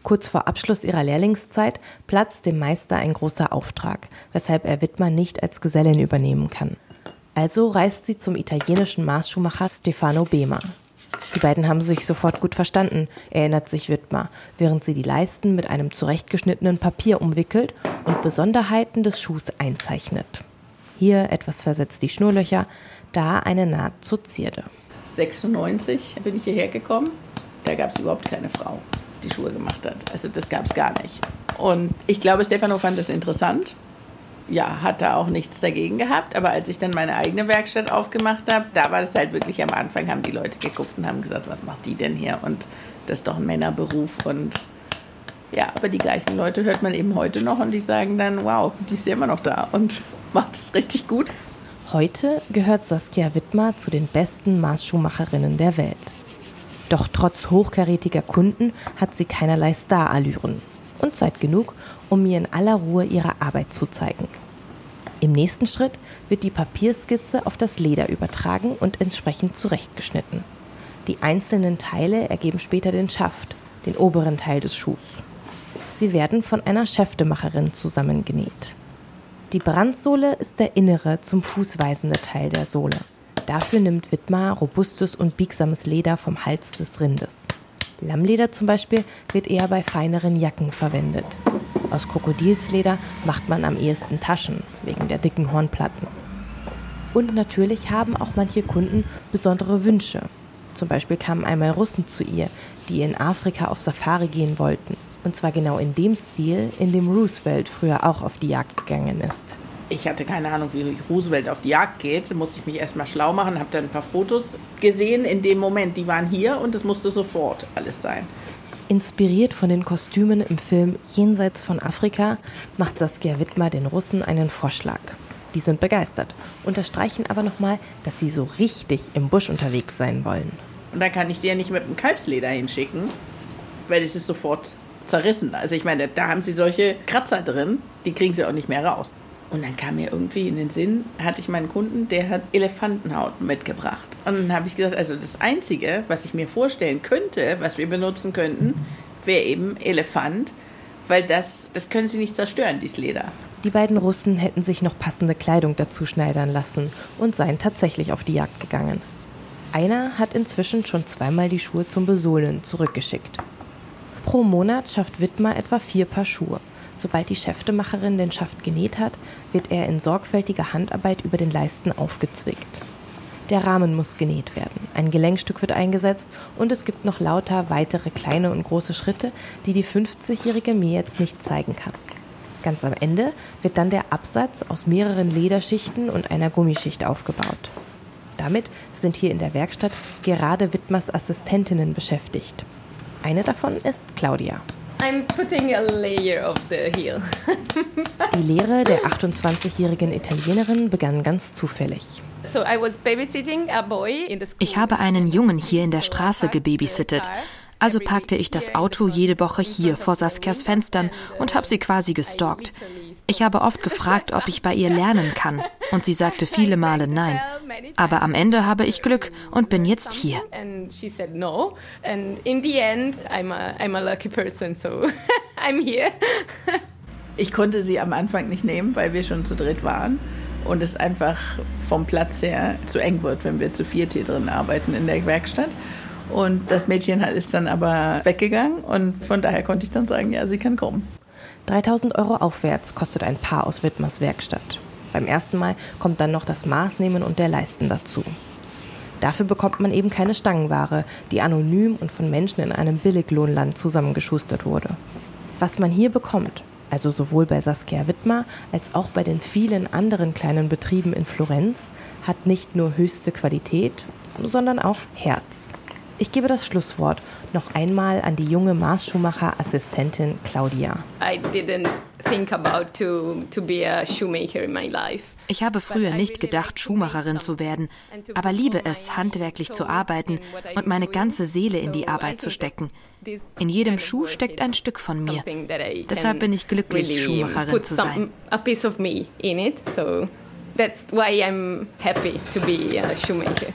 [0.03, 5.43] Kurz vor Abschluss ihrer Lehrlingszeit platzt dem Meister ein großer Auftrag, weshalb er Wittmer nicht
[5.43, 6.77] als Gesellin übernehmen kann.
[7.35, 10.59] Also reist sie zum italienischen Maßschuhmacher Stefano Bema.
[11.35, 15.69] Die beiden haben sich sofort gut verstanden, erinnert sich Wittmer, während sie die Leisten mit
[15.69, 17.73] einem zurechtgeschnittenen Papier umwickelt
[18.05, 20.43] und Besonderheiten des Schuhs einzeichnet.
[20.97, 22.65] Hier etwas versetzt die Schnurlöcher,
[23.11, 24.63] da eine Naht zur Zierde.
[25.03, 27.11] 96 bin ich hierher gekommen.
[27.63, 28.79] Da gab es überhaupt keine Frau
[29.23, 29.97] die Schuhe gemacht hat.
[30.11, 31.19] Also das gab es gar nicht.
[31.57, 33.75] Und ich glaube, Stefano fand das interessant.
[34.49, 36.35] Ja, hat da auch nichts dagegen gehabt.
[36.35, 39.69] Aber als ich dann meine eigene Werkstatt aufgemacht habe, da war das halt wirklich am
[39.69, 42.39] Anfang, haben die Leute geguckt und haben gesagt, was macht die denn hier?
[42.41, 42.65] Und
[43.05, 44.25] das ist doch ein Männerberuf.
[44.25, 44.55] Und
[45.51, 48.71] ja, aber die gleichen Leute hört man eben heute noch und die sagen dann, wow,
[48.89, 50.01] die ist ja immer noch da und
[50.33, 51.27] macht es richtig gut.
[51.91, 55.97] Heute gehört Saskia Wittmer zu den besten Maßschuhmacherinnen der Welt.
[56.89, 60.61] Doch trotz hochkarätiger Kunden hat sie keinerlei Starallüren
[60.99, 61.73] und Zeit genug,
[62.09, 64.27] um mir in aller Ruhe ihre Arbeit zu zeigen.
[65.21, 65.93] Im nächsten Schritt
[66.29, 70.43] wird die Papierskizze auf das Leder übertragen und entsprechend zurechtgeschnitten.
[71.07, 74.97] Die einzelnen Teile ergeben später den Schaft, den oberen Teil des Schuhs.
[75.95, 78.75] Sie werden von einer Schäftemacherin zusammengenäht.
[79.51, 82.97] Die Brandsohle ist der innere zum Fuß weisende Teil der Sohle.
[83.49, 87.33] Dafür nimmt Wittmar robustes und biegsames Leder vom Hals des Rindes.
[87.99, 91.25] Lammleder zum Beispiel wird eher bei feineren Jacken verwendet.
[91.89, 96.05] Aus Krokodilsleder macht man am ehesten Taschen, wegen der dicken Hornplatten.
[97.15, 100.21] Und natürlich haben auch manche Kunden besondere Wünsche.
[100.75, 102.51] Zum Beispiel kamen einmal Russen zu ihr,
[102.87, 104.95] die in Afrika auf Safari gehen wollten.
[105.23, 109.21] Und zwar genau in dem Stil, in dem Roosevelt früher auch auf die Jagd gegangen
[109.21, 109.55] ist.
[109.91, 112.29] Ich hatte keine Ahnung, wie Roosevelt auf die Jagd geht.
[112.29, 115.57] Da musste ich mich erstmal schlau machen, habe dann ein paar Fotos gesehen in dem
[115.57, 115.97] Moment.
[115.97, 118.27] Die waren hier und es musste sofort alles sein.
[118.87, 122.37] Inspiriert von den Kostümen im Film Jenseits von Afrika
[122.77, 124.99] macht Saskia Wittmer den Russen einen Vorschlag.
[125.55, 130.51] Die sind begeistert, unterstreichen aber nochmal, dass sie so richtig im Busch unterwegs sein wollen.
[130.93, 133.09] Und dann kann ich sie ja nicht mit einem Kalbsleder hinschicken,
[133.87, 134.71] weil es ist sofort
[135.07, 135.55] zerrissen.
[135.55, 138.85] Also ich meine, da haben sie solche Kratzer drin, die kriegen sie auch nicht mehr
[138.85, 139.11] raus.
[139.51, 143.41] Und dann kam mir irgendwie in den Sinn, hatte ich meinen Kunden, der hat Elefantenhaut
[143.41, 144.07] mitgebracht.
[144.25, 147.87] Und dann habe ich gesagt, also das Einzige, was ich mir vorstellen könnte, was wir
[147.87, 148.75] benutzen könnten,
[149.25, 150.53] wäre eben Elefant,
[151.07, 153.31] weil das, das können sie nicht zerstören, dieses Leder.
[153.63, 158.23] Die beiden Russen hätten sich noch passende Kleidung dazu schneidern lassen und seien tatsächlich auf
[158.23, 159.01] die Jagd gegangen.
[159.73, 163.37] Einer hat inzwischen schon zweimal die Schuhe zum Besohlen zurückgeschickt.
[164.25, 166.59] Pro Monat schafft Wittmer etwa vier Paar Schuhe.
[166.99, 169.13] Sobald die Schäftemacherin den Schaft genäht hat,
[169.53, 172.81] wird er in sorgfältiger Handarbeit über den Leisten aufgezwickt.
[173.49, 178.09] Der Rahmen muss genäht werden, ein Gelenkstück wird eingesetzt und es gibt noch lauter weitere
[178.09, 179.31] kleine und große Schritte,
[179.65, 181.93] die die 50-Jährige mir jetzt nicht zeigen kann.
[182.63, 183.31] Ganz am Ende
[183.61, 187.69] wird dann der Absatz aus mehreren Lederschichten und einer Gummischicht aufgebaut.
[188.35, 189.93] Damit sind hier in der Werkstatt
[190.23, 192.65] gerade Wittmers Assistentinnen beschäftigt.
[193.23, 194.61] Eine davon ist Claudia.
[195.01, 197.21] I'm putting a layer of the heel.
[198.35, 202.21] Die Lehre der 28-jährigen Italienerin begann ganz zufällig.
[204.59, 207.31] Ich habe einen Jungen hier in der Straße gebabysittet.
[207.79, 212.13] Also parkte ich das Auto jede Woche hier vor Saskias Fenstern und habe sie quasi
[212.13, 212.73] gestalkt.
[213.29, 215.61] Ich habe oft gefragt, ob ich bei ihr lernen kann,
[215.91, 217.39] und sie sagte viele Male nein.
[217.95, 220.41] Aber am Ende habe ich Glück und bin jetzt hier.
[227.37, 230.19] Ich konnte sie am Anfang nicht nehmen, weil wir schon zu dritt waren
[230.65, 231.37] und es einfach
[231.79, 235.25] vom Platz her zu eng wird, wenn wir zu viert hier drin arbeiten in der
[235.25, 235.69] Werkstatt.
[236.31, 240.47] Und das Mädchen ist dann aber weggegangen und von daher konnte ich dann sagen, ja,
[240.47, 241.07] sie kann kommen.
[241.69, 244.79] 3000 Euro aufwärts kostet ein Paar aus Wittmers Werkstatt.
[245.13, 248.23] Beim ersten Mal kommt dann noch das Maßnehmen und der Leisten dazu.
[249.21, 254.65] Dafür bekommt man eben keine Stangenware, die anonym und von Menschen in einem Billiglohnland zusammengeschustert
[254.65, 254.89] wurde.
[255.59, 260.33] Was man hier bekommt, also sowohl bei Saskia Wittmer als auch bei den vielen anderen
[260.33, 261.77] kleinen Betrieben in Florenz,
[262.25, 264.05] hat nicht nur höchste Qualität,
[264.41, 265.69] sondern auch Herz.
[266.17, 267.21] Ich gebe das Schlusswort
[267.53, 270.97] noch einmal an die junge Maßschuhmacher-Assistentin Claudia.
[275.47, 277.89] Ich habe früher nicht gedacht, Schuhmacherin zu werden,
[278.35, 280.39] aber liebe es, handwerklich zu arbeiten
[280.75, 282.89] und meine ganze Seele in die Arbeit zu stecken.
[283.59, 285.43] In jedem Schuh steckt ein Stück von mir.
[286.09, 288.31] Deshalb bin ich glücklich, Schuhmacherin zu sein.
[290.77, 293.73] That's why I'm happy to be a shoemaker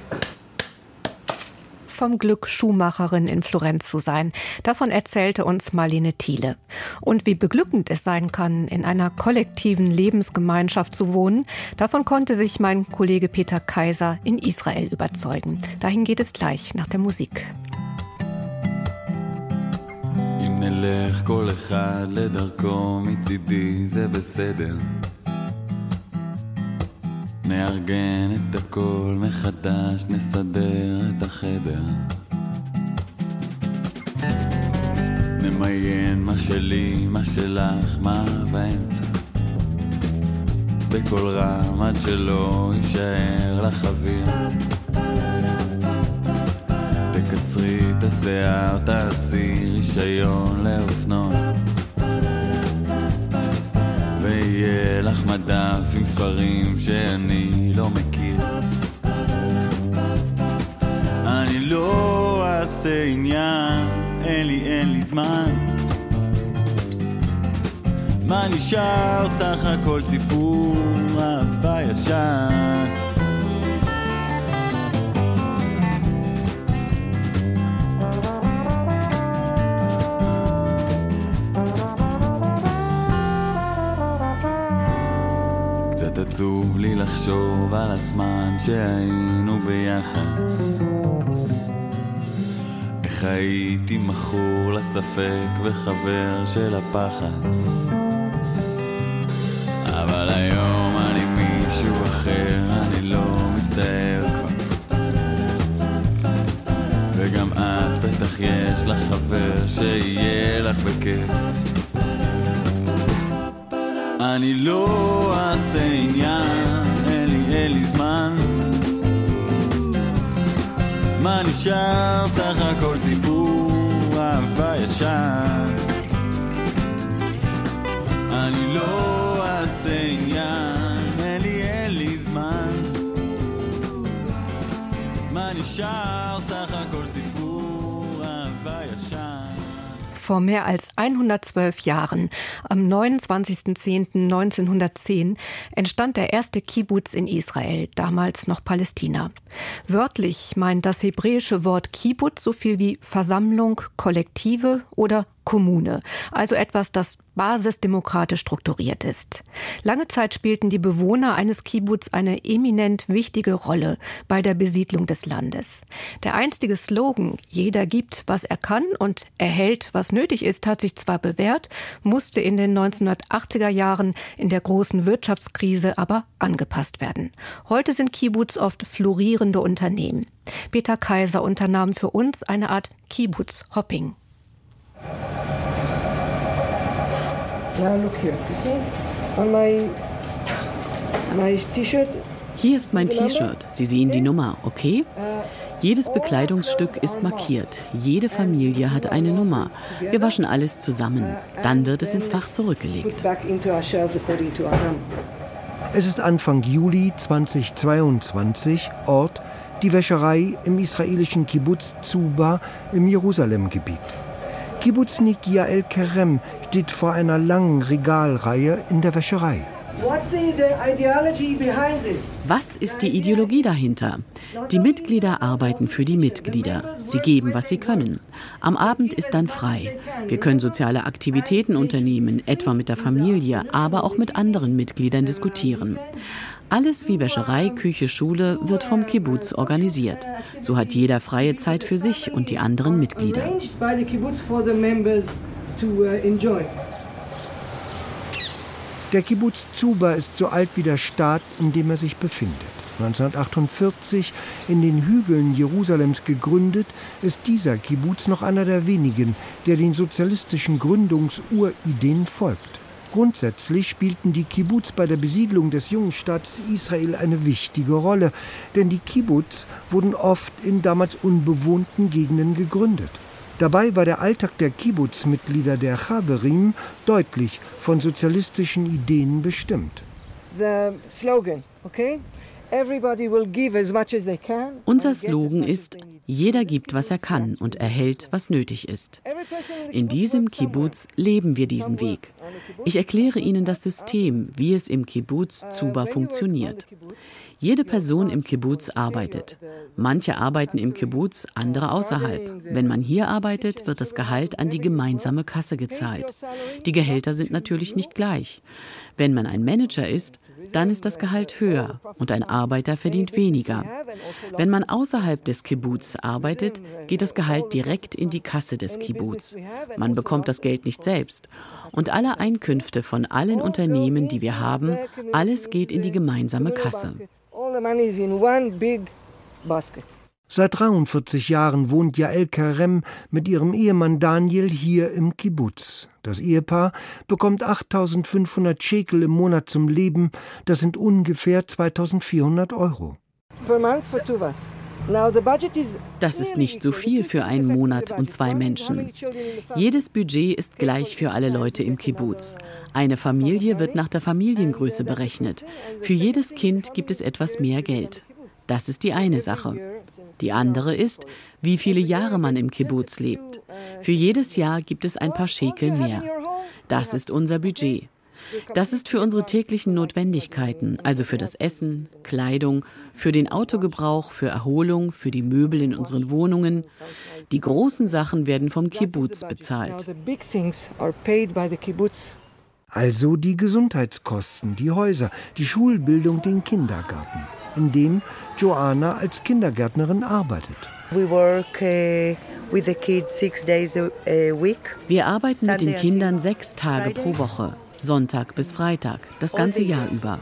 [1.93, 4.32] vom Glück, Schuhmacherin in Florenz zu sein.
[4.64, 6.55] Davon erzählte uns Marlene Thiele.
[7.01, 11.45] Und wie beglückend es sein kann, in einer kollektiven Lebensgemeinschaft zu wohnen,
[11.78, 15.60] davon konnte sich mein Kollege Peter Kaiser in Israel überzeugen.
[15.80, 17.45] Dahin geht es gleich nach der Musik.
[20.62, 24.76] נלך כל אחד לדרכו מצידי זה בסדר
[27.47, 31.82] נארגן את הכל מחדש, נסדר את החדר.
[35.42, 39.05] נמיין מה שלי, מה שלך, מה באמצע.
[40.88, 44.26] בקול רם עד שלא יישאר לך אוויר.
[47.12, 51.43] תקצרי את השיער, תעשי רישיון לאופנוע.
[55.97, 58.36] עם ספרים שאני לא מכיר.
[61.26, 63.88] אני לא אעשה עניין,
[64.24, 65.51] אין לי, אין לי זמן.
[68.26, 69.28] מה נשאר?
[69.28, 70.76] סך הכל סיפור
[71.18, 73.03] אהבה ישן.
[86.35, 90.43] עצוב לי לחשוב על הזמן שהיינו ביחד.
[93.05, 97.49] איך הייתי מכור לספק וחבר של הפחד.
[99.87, 103.24] אבל היום אני מישהו אחר, אני לא
[103.57, 104.64] מצטער כבר.
[107.16, 111.30] וגם את בטח יש לך חבר שיהיה לך בכיף.
[114.35, 115.84] אני לא אעשה
[121.25, 122.27] מה נשאר?
[122.29, 123.70] סך הכל סיפור
[124.18, 125.77] אהבה ישן.
[128.31, 132.72] אני לא אעשה עניין, אין לי, אין לי זמן.
[135.33, 136.24] מה נשאר?
[140.25, 142.31] Vor mehr als 112 Jahren,
[142.66, 145.37] am 29.10.1910,
[145.77, 149.31] entstand der erste Kibbutz in Israel, damals noch Palästina.
[149.87, 156.01] Wörtlich meint das hebräische Wort Kibbutz so viel wie Versammlung, Kollektive oder Kommune,
[156.33, 159.45] also etwas, das basisdemokratisch strukturiert ist.
[159.82, 165.26] Lange Zeit spielten die Bewohner eines Kibbutz eine eminent wichtige Rolle bei der Besiedlung des
[165.26, 165.82] Landes.
[166.22, 170.97] Der einstige Slogan Jeder gibt, was er kann und erhält, was nötig ist, hat sich
[170.97, 171.68] zwar bewährt,
[172.03, 177.32] musste in den 1980er Jahren in der großen Wirtschaftskrise aber angepasst werden.
[177.68, 180.26] Heute sind Kibbutz oft florierende Unternehmen.
[180.70, 184.14] Peter Kaiser unternahm für uns eine Art Kibbutz-Hopping.
[187.79, 188.37] Now look here.
[188.49, 188.77] You see?
[189.37, 189.89] On my,
[191.37, 192.09] my T-shirt.
[192.57, 193.66] Hier ist mein T-Shirt.
[193.68, 195.05] Sie sehen die Nummer, okay?
[195.81, 197.85] Jedes Bekleidungsstück ist markiert.
[197.93, 199.70] Jede Familie hat eine Nummer.
[200.01, 201.35] Wir waschen alles zusammen.
[201.62, 203.25] Dann wird es ins Fach zurückgelegt.
[205.93, 209.43] Es ist Anfang Juli 2022, Ort
[209.83, 212.61] die Wäscherei im israelischen Kibbutz Zuba
[212.93, 213.99] im Jerusalemgebiet.
[214.85, 219.66] Kibbutznik Yael Kerem steht vor einer langen Regalreihe in der Wäscherei.
[222.47, 224.18] Was ist die Ideologie dahinter?
[224.70, 226.97] Die Mitglieder arbeiten für die Mitglieder.
[227.07, 228.20] Sie geben, was sie können.
[228.61, 229.97] Am Abend ist dann frei.
[230.28, 235.99] Wir können soziale Aktivitäten unternehmen, etwa mit der Familie, aber auch mit anderen Mitgliedern diskutieren.
[236.71, 240.27] Alles wie Wäscherei, Küche, Schule wird vom Kibbutz organisiert.
[240.61, 243.45] So hat jeder freie Zeit für sich und die anderen Mitglieder.
[249.12, 252.57] Der Kibbutz Zuba ist so alt wie der Staat, in dem er sich befindet.
[252.99, 254.33] 1948
[254.69, 256.87] in den Hügeln Jerusalems gegründet,
[257.23, 259.35] ist dieser Kibbutz noch einer der wenigen,
[259.67, 262.74] der den sozialistischen Gründungsurideen folgt.
[263.15, 268.33] Grundsätzlich spielten die Kibbutz bei der Besiedlung des jungen Staates Israel eine wichtige Rolle,
[268.75, 273.12] denn die Kibbutz wurden oft in damals unbewohnten Gegenden gegründet.
[273.61, 276.75] Dabei war der Alltag der Kibbutz-Mitglieder der Chaverim
[277.07, 280.03] deutlich von sozialistischen Ideen bestimmt.
[280.59, 282.19] The slogan, okay?
[284.85, 285.97] Unser Slogan ist,
[286.27, 289.22] jeder gibt, was er kann und erhält, was nötig ist.
[289.93, 292.33] In diesem Kibbutz leben wir diesen Weg.
[292.85, 296.87] Ich erkläre Ihnen das System, wie es im Kibbutz Zuba funktioniert.
[297.61, 299.59] Jede Person im Kibbutz arbeitet.
[299.97, 302.62] Manche arbeiten im Kibbutz, andere außerhalb.
[302.64, 306.35] Wenn man hier arbeitet, wird das Gehalt an die gemeinsame Kasse gezahlt.
[306.85, 308.61] Die Gehälter sind natürlich nicht gleich.
[309.16, 310.41] Wenn man ein Manager ist,
[310.75, 313.85] dann ist das Gehalt höher und ein Arbeiter verdient weniger.
[314.57, 319.57] Wenn man außerhalb des Kibbutz arbeitet, geht das Gehalt direkt in die Kasse des Kibbutz.
[319.97, 321.49] Man bekommt das Geld nicht selbst.
[321.93, 324.99] Und alle Einkünfte von allen Unternehmen, die wir haben,
[325.33, 327.14] alles geht in die gemeinsame Kasse.
[330.49, 336.09] Seit 43 Jahren wohnt Jael Karem mit ihrem Ehemann Daniel hier im Kibbutz.
[336.22, 336.92] Das Ehepaar
[337.26, 340.30] bekommt 8500 Schekel im Monat zum Leben.
[340.64, 343.16] Das sind ungefähr 2400 Euro.
[346.20, 349.12] Das ist nicht so viel für einen Monat und zwei Menschen.
[349.76, 352.57] Jedes Budget ist gleich für alle Leute im Kibbutz.
[352.95, 355.66] Eine Familie wird nach der Familiengröße berechnet.
[356.01, 358.24] Für jedes Kind gibt es etwas mehr Geld.
[358.67, 359.77] Das ist die eine Sache.
[360.41, 361.27] Die andere ist,
[361.61, 363.61] wie viele Jahre man im Kibbutz lebt.
[364.01, 366.23] Für jedes Jahr gibt es ein paar Schekel mehr.
[366.89, 368.09] Das ist unser Budget.
[368.75, 372.85] Das ist für unsere täglichen Notwendigkeiten, also für das Essen, Kleidung,
[373.15, 376.85] für den Autogebrauch, für Erholung, für die Möbel in unseren Wohnungen.
[377.53, 380.07] Die großen Sachen werden vom Kibbutz bezahlt.
[382.89, 387.41] Also die Gesundheitskosten, die Häuser, die Schulbildung, den Kindergarten,
[387.77, 388.22] in dem
[388.59, 390.77] Joanna als Kindergärtnerin arbeitet.
[395.09, 397.77] Wir arbeiten mit den Kindern sechs Tage pro Woche.
[398.01, 400.39] Sonntag bis Freitag, das ganze Jahr über.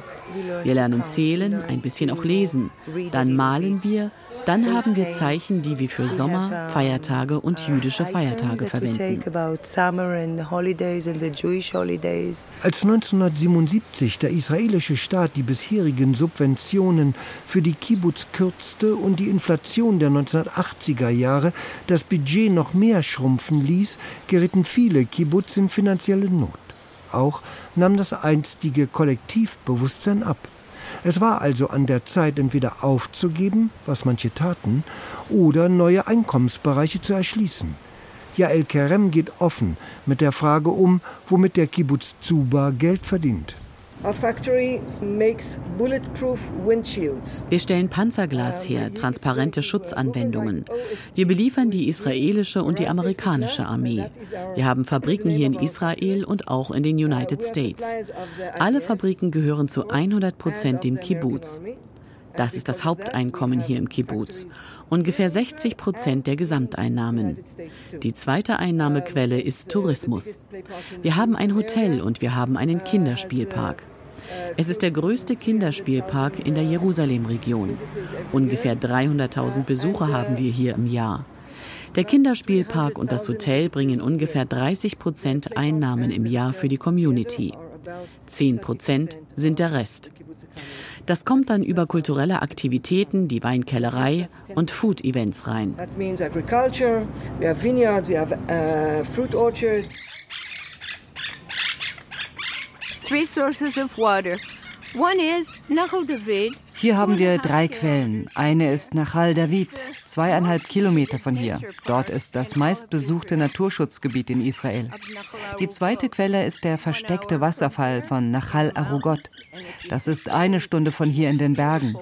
[0.65, 2.71] Wir lernen zählen, ein bisschen auch lesen.
[3.11, 4.11] Dann malen wir,
[4.45, 9.23] Dann haben wir Zeichen, die wir für Sommer, Feiertage und jüdische Feiertage verwenden.
[12.63, 17.15] Als 1977 der israelische Staat die bisherigen Subventionen
[17.47, 21.53] für die Kibbutz kürzte und die Inflation der 1980er Jahre
[21.87, 26.59] das Budget noch mehr schrumpfen ließ, geritten viele Kibbutz in finanzielle Not.
[27.13, 27.43] Auch
[27.77, 30.39] nahm das einstige Kollektivbewusstsein ab.
[31.05, 34.85] Es war also an der Zeit, entweder aufzugeben, was manche taten,
[35.29, 37.75] oder neue Einkommensbereiche zu erschließen.
[38.37, 39.77] Jael Kerem geht offen
[40.07, 43.57] mit der Frage um, womit der Kibbutz Zuba Geld verdient.
[47.51, 50.65] Wir stellen Panzerglas her, transparente Schutzanwendungen.
[51.15, 54.05] Wir beliefern die israelische und die amerikanische Armee.
[54.57, 57.85] Wir haben Fabriken hier in Israel und auch in den United States.
[58.59, 61.63] Alle Fabriken gehören zu 100 Prozent dem Kibbutz.
[62.37, 64.49] Das ist das Haupteinkommen hier im Kibbutz.
[64.89, 67.37] Ungefähr 60 Prozent der Gesamteinnahmen.
[68.03, 70.39] Die zweite Einnahmequelle ist Tourismus.
[71.03, 73.85] Wir haben ein Hotel und wir haben einen Kinderspielpark.
[74.57, 77.79] Es ist der größte Kinderspielpark in der Jerusalem-Region.
[78.33, 81.25] Ungefähr 300.000 Besucher haben wir hier im Jahr.
[81.95, 87.53] Der Kinderspielpark und das Hotel bringen ungefähr 30 Prozent Einnahmen im Jahr für die Community.
[88.27, 90.11] 10 Prozent sind der Rest.
[91.07, 95.75] Das kommt dann über kulturelle Aktivitäten, die Weinkellerei und Food-Events rein.
[95.77, 97.07] That means agriculture,
[97.41, 99.89] we have vineyards, we have uh, fruit orchards.
[99.93, 100.21] three
[101.63, 102.13] sources of water.
[102.13, 102.99] One is Nahal David.
[106.73, 108.27] Hier haben wir drei Quellen.
[108.35, 109.69] Eine ist Nachal David,
[110.07, 111.61] zweieinhalb Kilometer von hier.
[111.85, 114.89] Dort ist das meistbesuchte Naturschutzgebiet in Israel.
[115.61, 119.31] Die zweite Quelle ist der versteckte Wasserfall von Nachal Arugot.
[119.91, 121.95] Das ist eine Stunde von hier in den Bergen.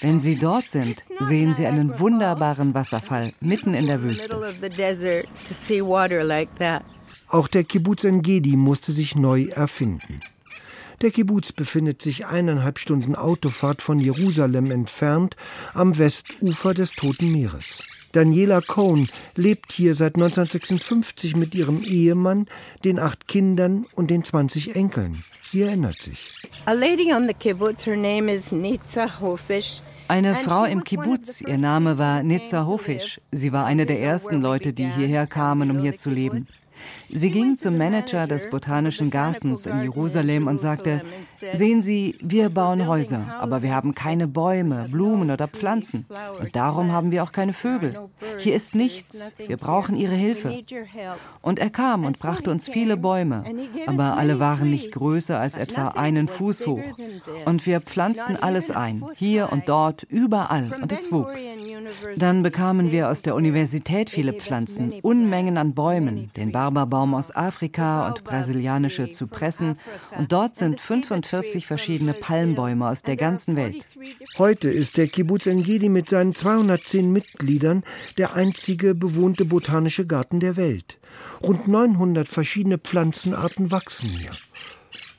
[0.00, 4.54] Wenn Sie dort sind, sehen Sie einen wunderbaren Wasserfall mitten in der Wüste.
[7.26, 10.20] Auch der Kibbutz Engedi musste sich neu erfinden.
[11.02, 15.36] Der Kibbutz befindet sich eineinhalb Stunden Autofahrt von Jerusalem entfernt
[15.74, 17.82] am Westufer des Toten Meeres.
[18.12, 22.46] Daniela Cohn lebt hier seit 1956 mit ihrem Ehemann,
[22.84, 25.24] den acht Kindern und den 20 Enkeln.
[25.42, 26.36] Sie erinnert sich.
[26.66, 29.82] A lady on the kibbutz, her name is Nitza Hofish.
[30.06, 33.20] Eine Frau im Kibbutz, ihr Name war Nitza Hofisch.
[33.30, 36.46] Sie war eine der ersten Leute, die hierher kamen, um hier zu leben.
[37.10, 41.02] Sie ging zum Manager des Botanischen Gartens in Jerusalem und sagte,
[41.52, 46.06] sehen Sie, wir bauen Häuser, aber wir haben keine Bäume, Blumen oder Pflanzen.
[46.40, 47.98] Und darum haben wir auch keine Vögel.
[48.38, 49.34] Hier ist nichts.
[49.38, 50.62] Wir brauchen Ihre Hilfe.
[51.40, 53.44] Und er kam und brachte uns viele Bäume,
[53.86, 56.82] aber alle waren nicht größer als etwa einen Fuß hoch.
[57.44, 61.56] Und wir pflanzten alles ein, hier und dort, überall, und es wuchs.
[62.16, 68.08] Dann bekamen wir aus der Universität viele Pflanzen, Unmengen an Bäumen, den Barberbaum aus Afrika
[68.08, 69.78] und brasilianische Zypressen.
[70.16, 71.31] Und dort sind 45
[71.66, 73.88] verschiedene Palmbäume aus der ganzen Welt.
[74.38, 77.84] Heute ist der Kibbutz Engedi mit seinen 210 Mitgliedern
[78.18, 80.98] der einzige bewohnte botanische Garten der Welt.
[81.42, 84.32] Rund 900 verschiedene Pflanzenarten wachsen hier.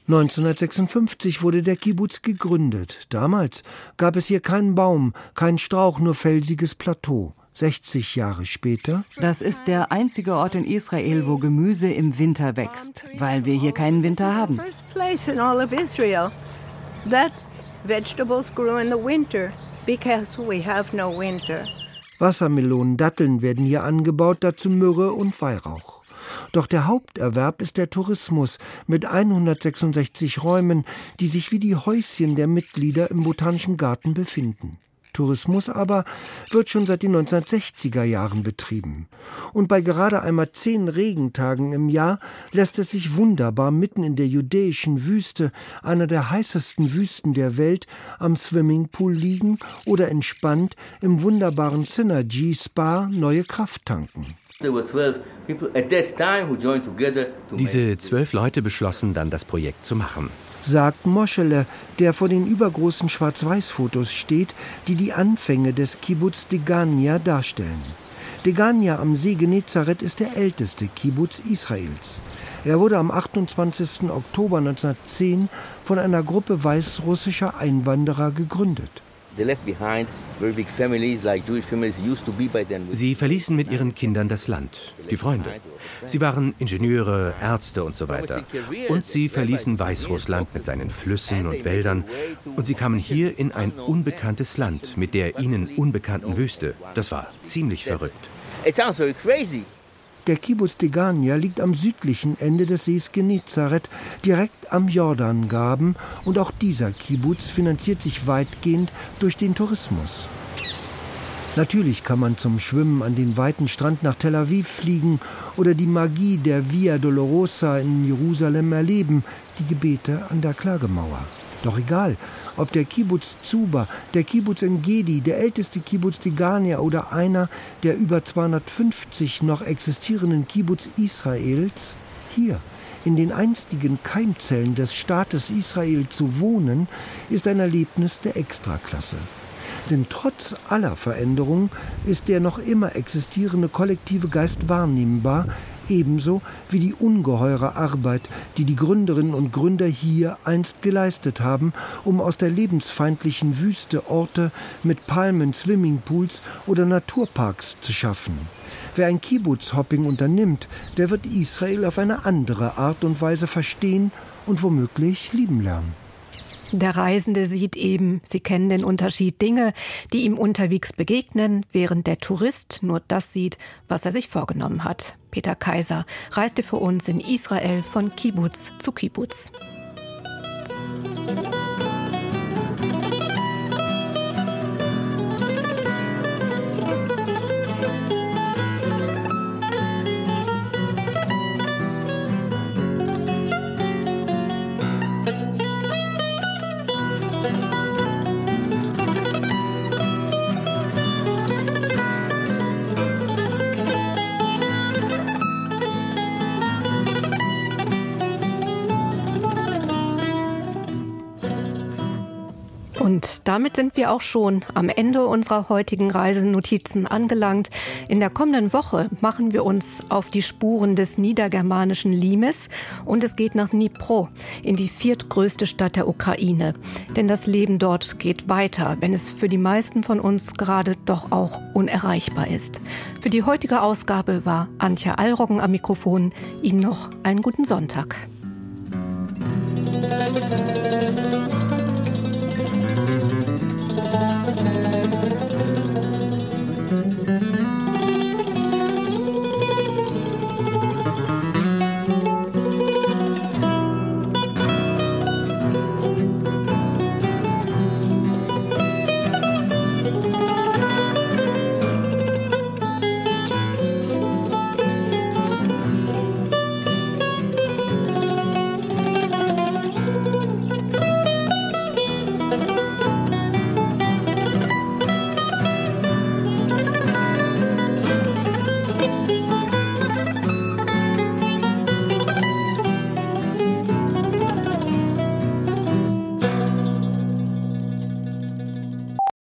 [0.07, 3.07] 1956 wurde der Kibbutz gegründet.
[3.09, 3.63] Damals
[3.97, 7.33] gab es hier keinen Baum, keinen Strauch, nur felsiges Plateau.
[7.53, 9.03] 60 Jahre später.
[9.17, 13.71] Das ist der einzige Ort in Israel, wo Gemüse im Winter wächst, weil wir hier
[13.71, 14.59] keinen Winter haben.
[22.19, 26.03] Wassermelonen, Datteln werden hier angebaut, dazu Myrrhe und Weihrauch.
[26.51, 30.85] Doch der Haupterwerb ist der Tourismus mit 166 Räumen,
[31.19, 34.77] die sich wie die Häuschen der Mitglieder im Botanischen Garten befinden.
[35.13, 36.03] Tourismus aber
[36.51, 39.07] wird schon seit den 1960er Jahren betrieben.
[39.53, 42.19] Und bei gerade einmal zehn Regentagen im Jahr
[42.51, 47.87] lässt es sich wunderbar mitten in der judäischen Wüste, einer der heißesten Wüsten der Welt,
[48.19, 54.25] am Swimmingpool liegen oder entspannt im wunderbaren Synergy Spa neue Kraft tanken.
[57.51, 60.29] Diese zwölf Leute beschlossen dann, das Projekt zu machen.
[60.65, 61.65] Sagt Moschele,
[61.99, 64.55] der vor den übergroßen Schwarz-Weiß-Fotos steht,
[64.87, 67.83] die die Anfänge des Kibbutz Degania darstellen.
[68.45, 72.21] Degania am See Genezareth ist der älteste Kibbutz Israels.
[72.63, 74.09] Er wurde am 28.
[74.09, 75.49] Oktober 1910
[75.83, 79.02] von einer Gruppe weißrussischer Einwanderer gegründet.
[82.91, 85.53] Sie verließen mit ihren Kindern das Land, die Freunde.
[86.05, 88.43] Sie waren Ingenieure, Ärzte und so weiter.
[88.89, 92.03] Und sie verließen Weißrussland mit seinen Flüssen und Wäldern.
[92.55, 96.75] Und sie kamen hier in ein unbekanntes Land mit der ihnen unbekannten Wüste.
[96.93, 98.29] Das war ziemlich verrückt.
[100.25, 103.89] Der Kibbutz Degania liegt am südlichen Ende des Sees Genezareth,
[104.23, 108.89] direkt am Jordangraben, und auch dieser Kibbutz finanziert sich weitgehend
[109.19, 110.29] durch den Tourismus.
[111.57, 115.19] Natürlich kann man zum Schwimmen an den weiten Strand nach Tel Aviv fliegen
[115.57, 119.25] oder die Magie der Via Dolorosa in Jerusalem erleben,
[119.59, 121.19] die Gebete an der Klagemauer.
[121.63, 122.17] Doch egal,
[122.57, 127.49] ob der Kibbutz Zuba, der Kibbutz Engedi, der älteste Kibbutz Tigania oder einer
[127.83, 131.95] der über 250 noch existierenden Kibbutz Israels,
[132.29, 132.59] hier
[133.05, 136.87] in den einstigen Keimzellen des Staates Israel zu wohnen,
[137.29, 139.17] ist ein Erlebnis der Extraklasse.
[139.89, 141.69] Denn trotz aller Veränderungen
[142.05, 145.47] ist der noch immer existierende kollektive Geist wahrnehmbar,
[145.89, 151.73] ebenso wie die ungeheure Arbeit, die die Gründerinnen und Gründer hier einst geleistet haben,
[152.03, 154.51] um aus der lebensfeindlichen Wüste Orte
[154.83, 158.37] mit Palmen, Swimmingpools oder Naturparks zu schaffen.
[158.95, 164.11] Wer ein Kibbutz-Hopping unternimmt, der wird Israel auf eine andere Art und Weise verstehen
[164.45, 166.02] und womöglich lieben lernen.
[166.73, 169.73] Der Reisende sieht eben, Sie kennen den Unterschied, Dinge,
[170.11, 175.15] die ihm unterwegs begegnen, während der Tourist nur das sieht, was er sich vorgenommen hat.
[175.29, 179.51] Peter Kaiser reiste für uns in Israel von Kibbutz zu Kibbutz.
[213.23, 217.69] Und damit sind wir auch schon am Ende unserer heutigen Reisenotizen angelangt.
[218.09, 222.67] In der kommenden Woche machen wir uns auf die Spuren des niedergermanischen Limes
[223.05, 224.27] und es geht nach Dnipro,
[224.61, 226.73] in die viertgrößte Stadt der Ukraine.
[227.15, 231.31] Denn das Leben dort geht weiter, wenn es für die meisten von uns gerade doch
[231.31, 232.81] auch unerreichbar ist.
[233.21, 236.33] Für die heutige Ausgabe war Antje Allroggen am Mikrofon.
[236.61, 238.17] Ihnen noch einen guten Sonntag.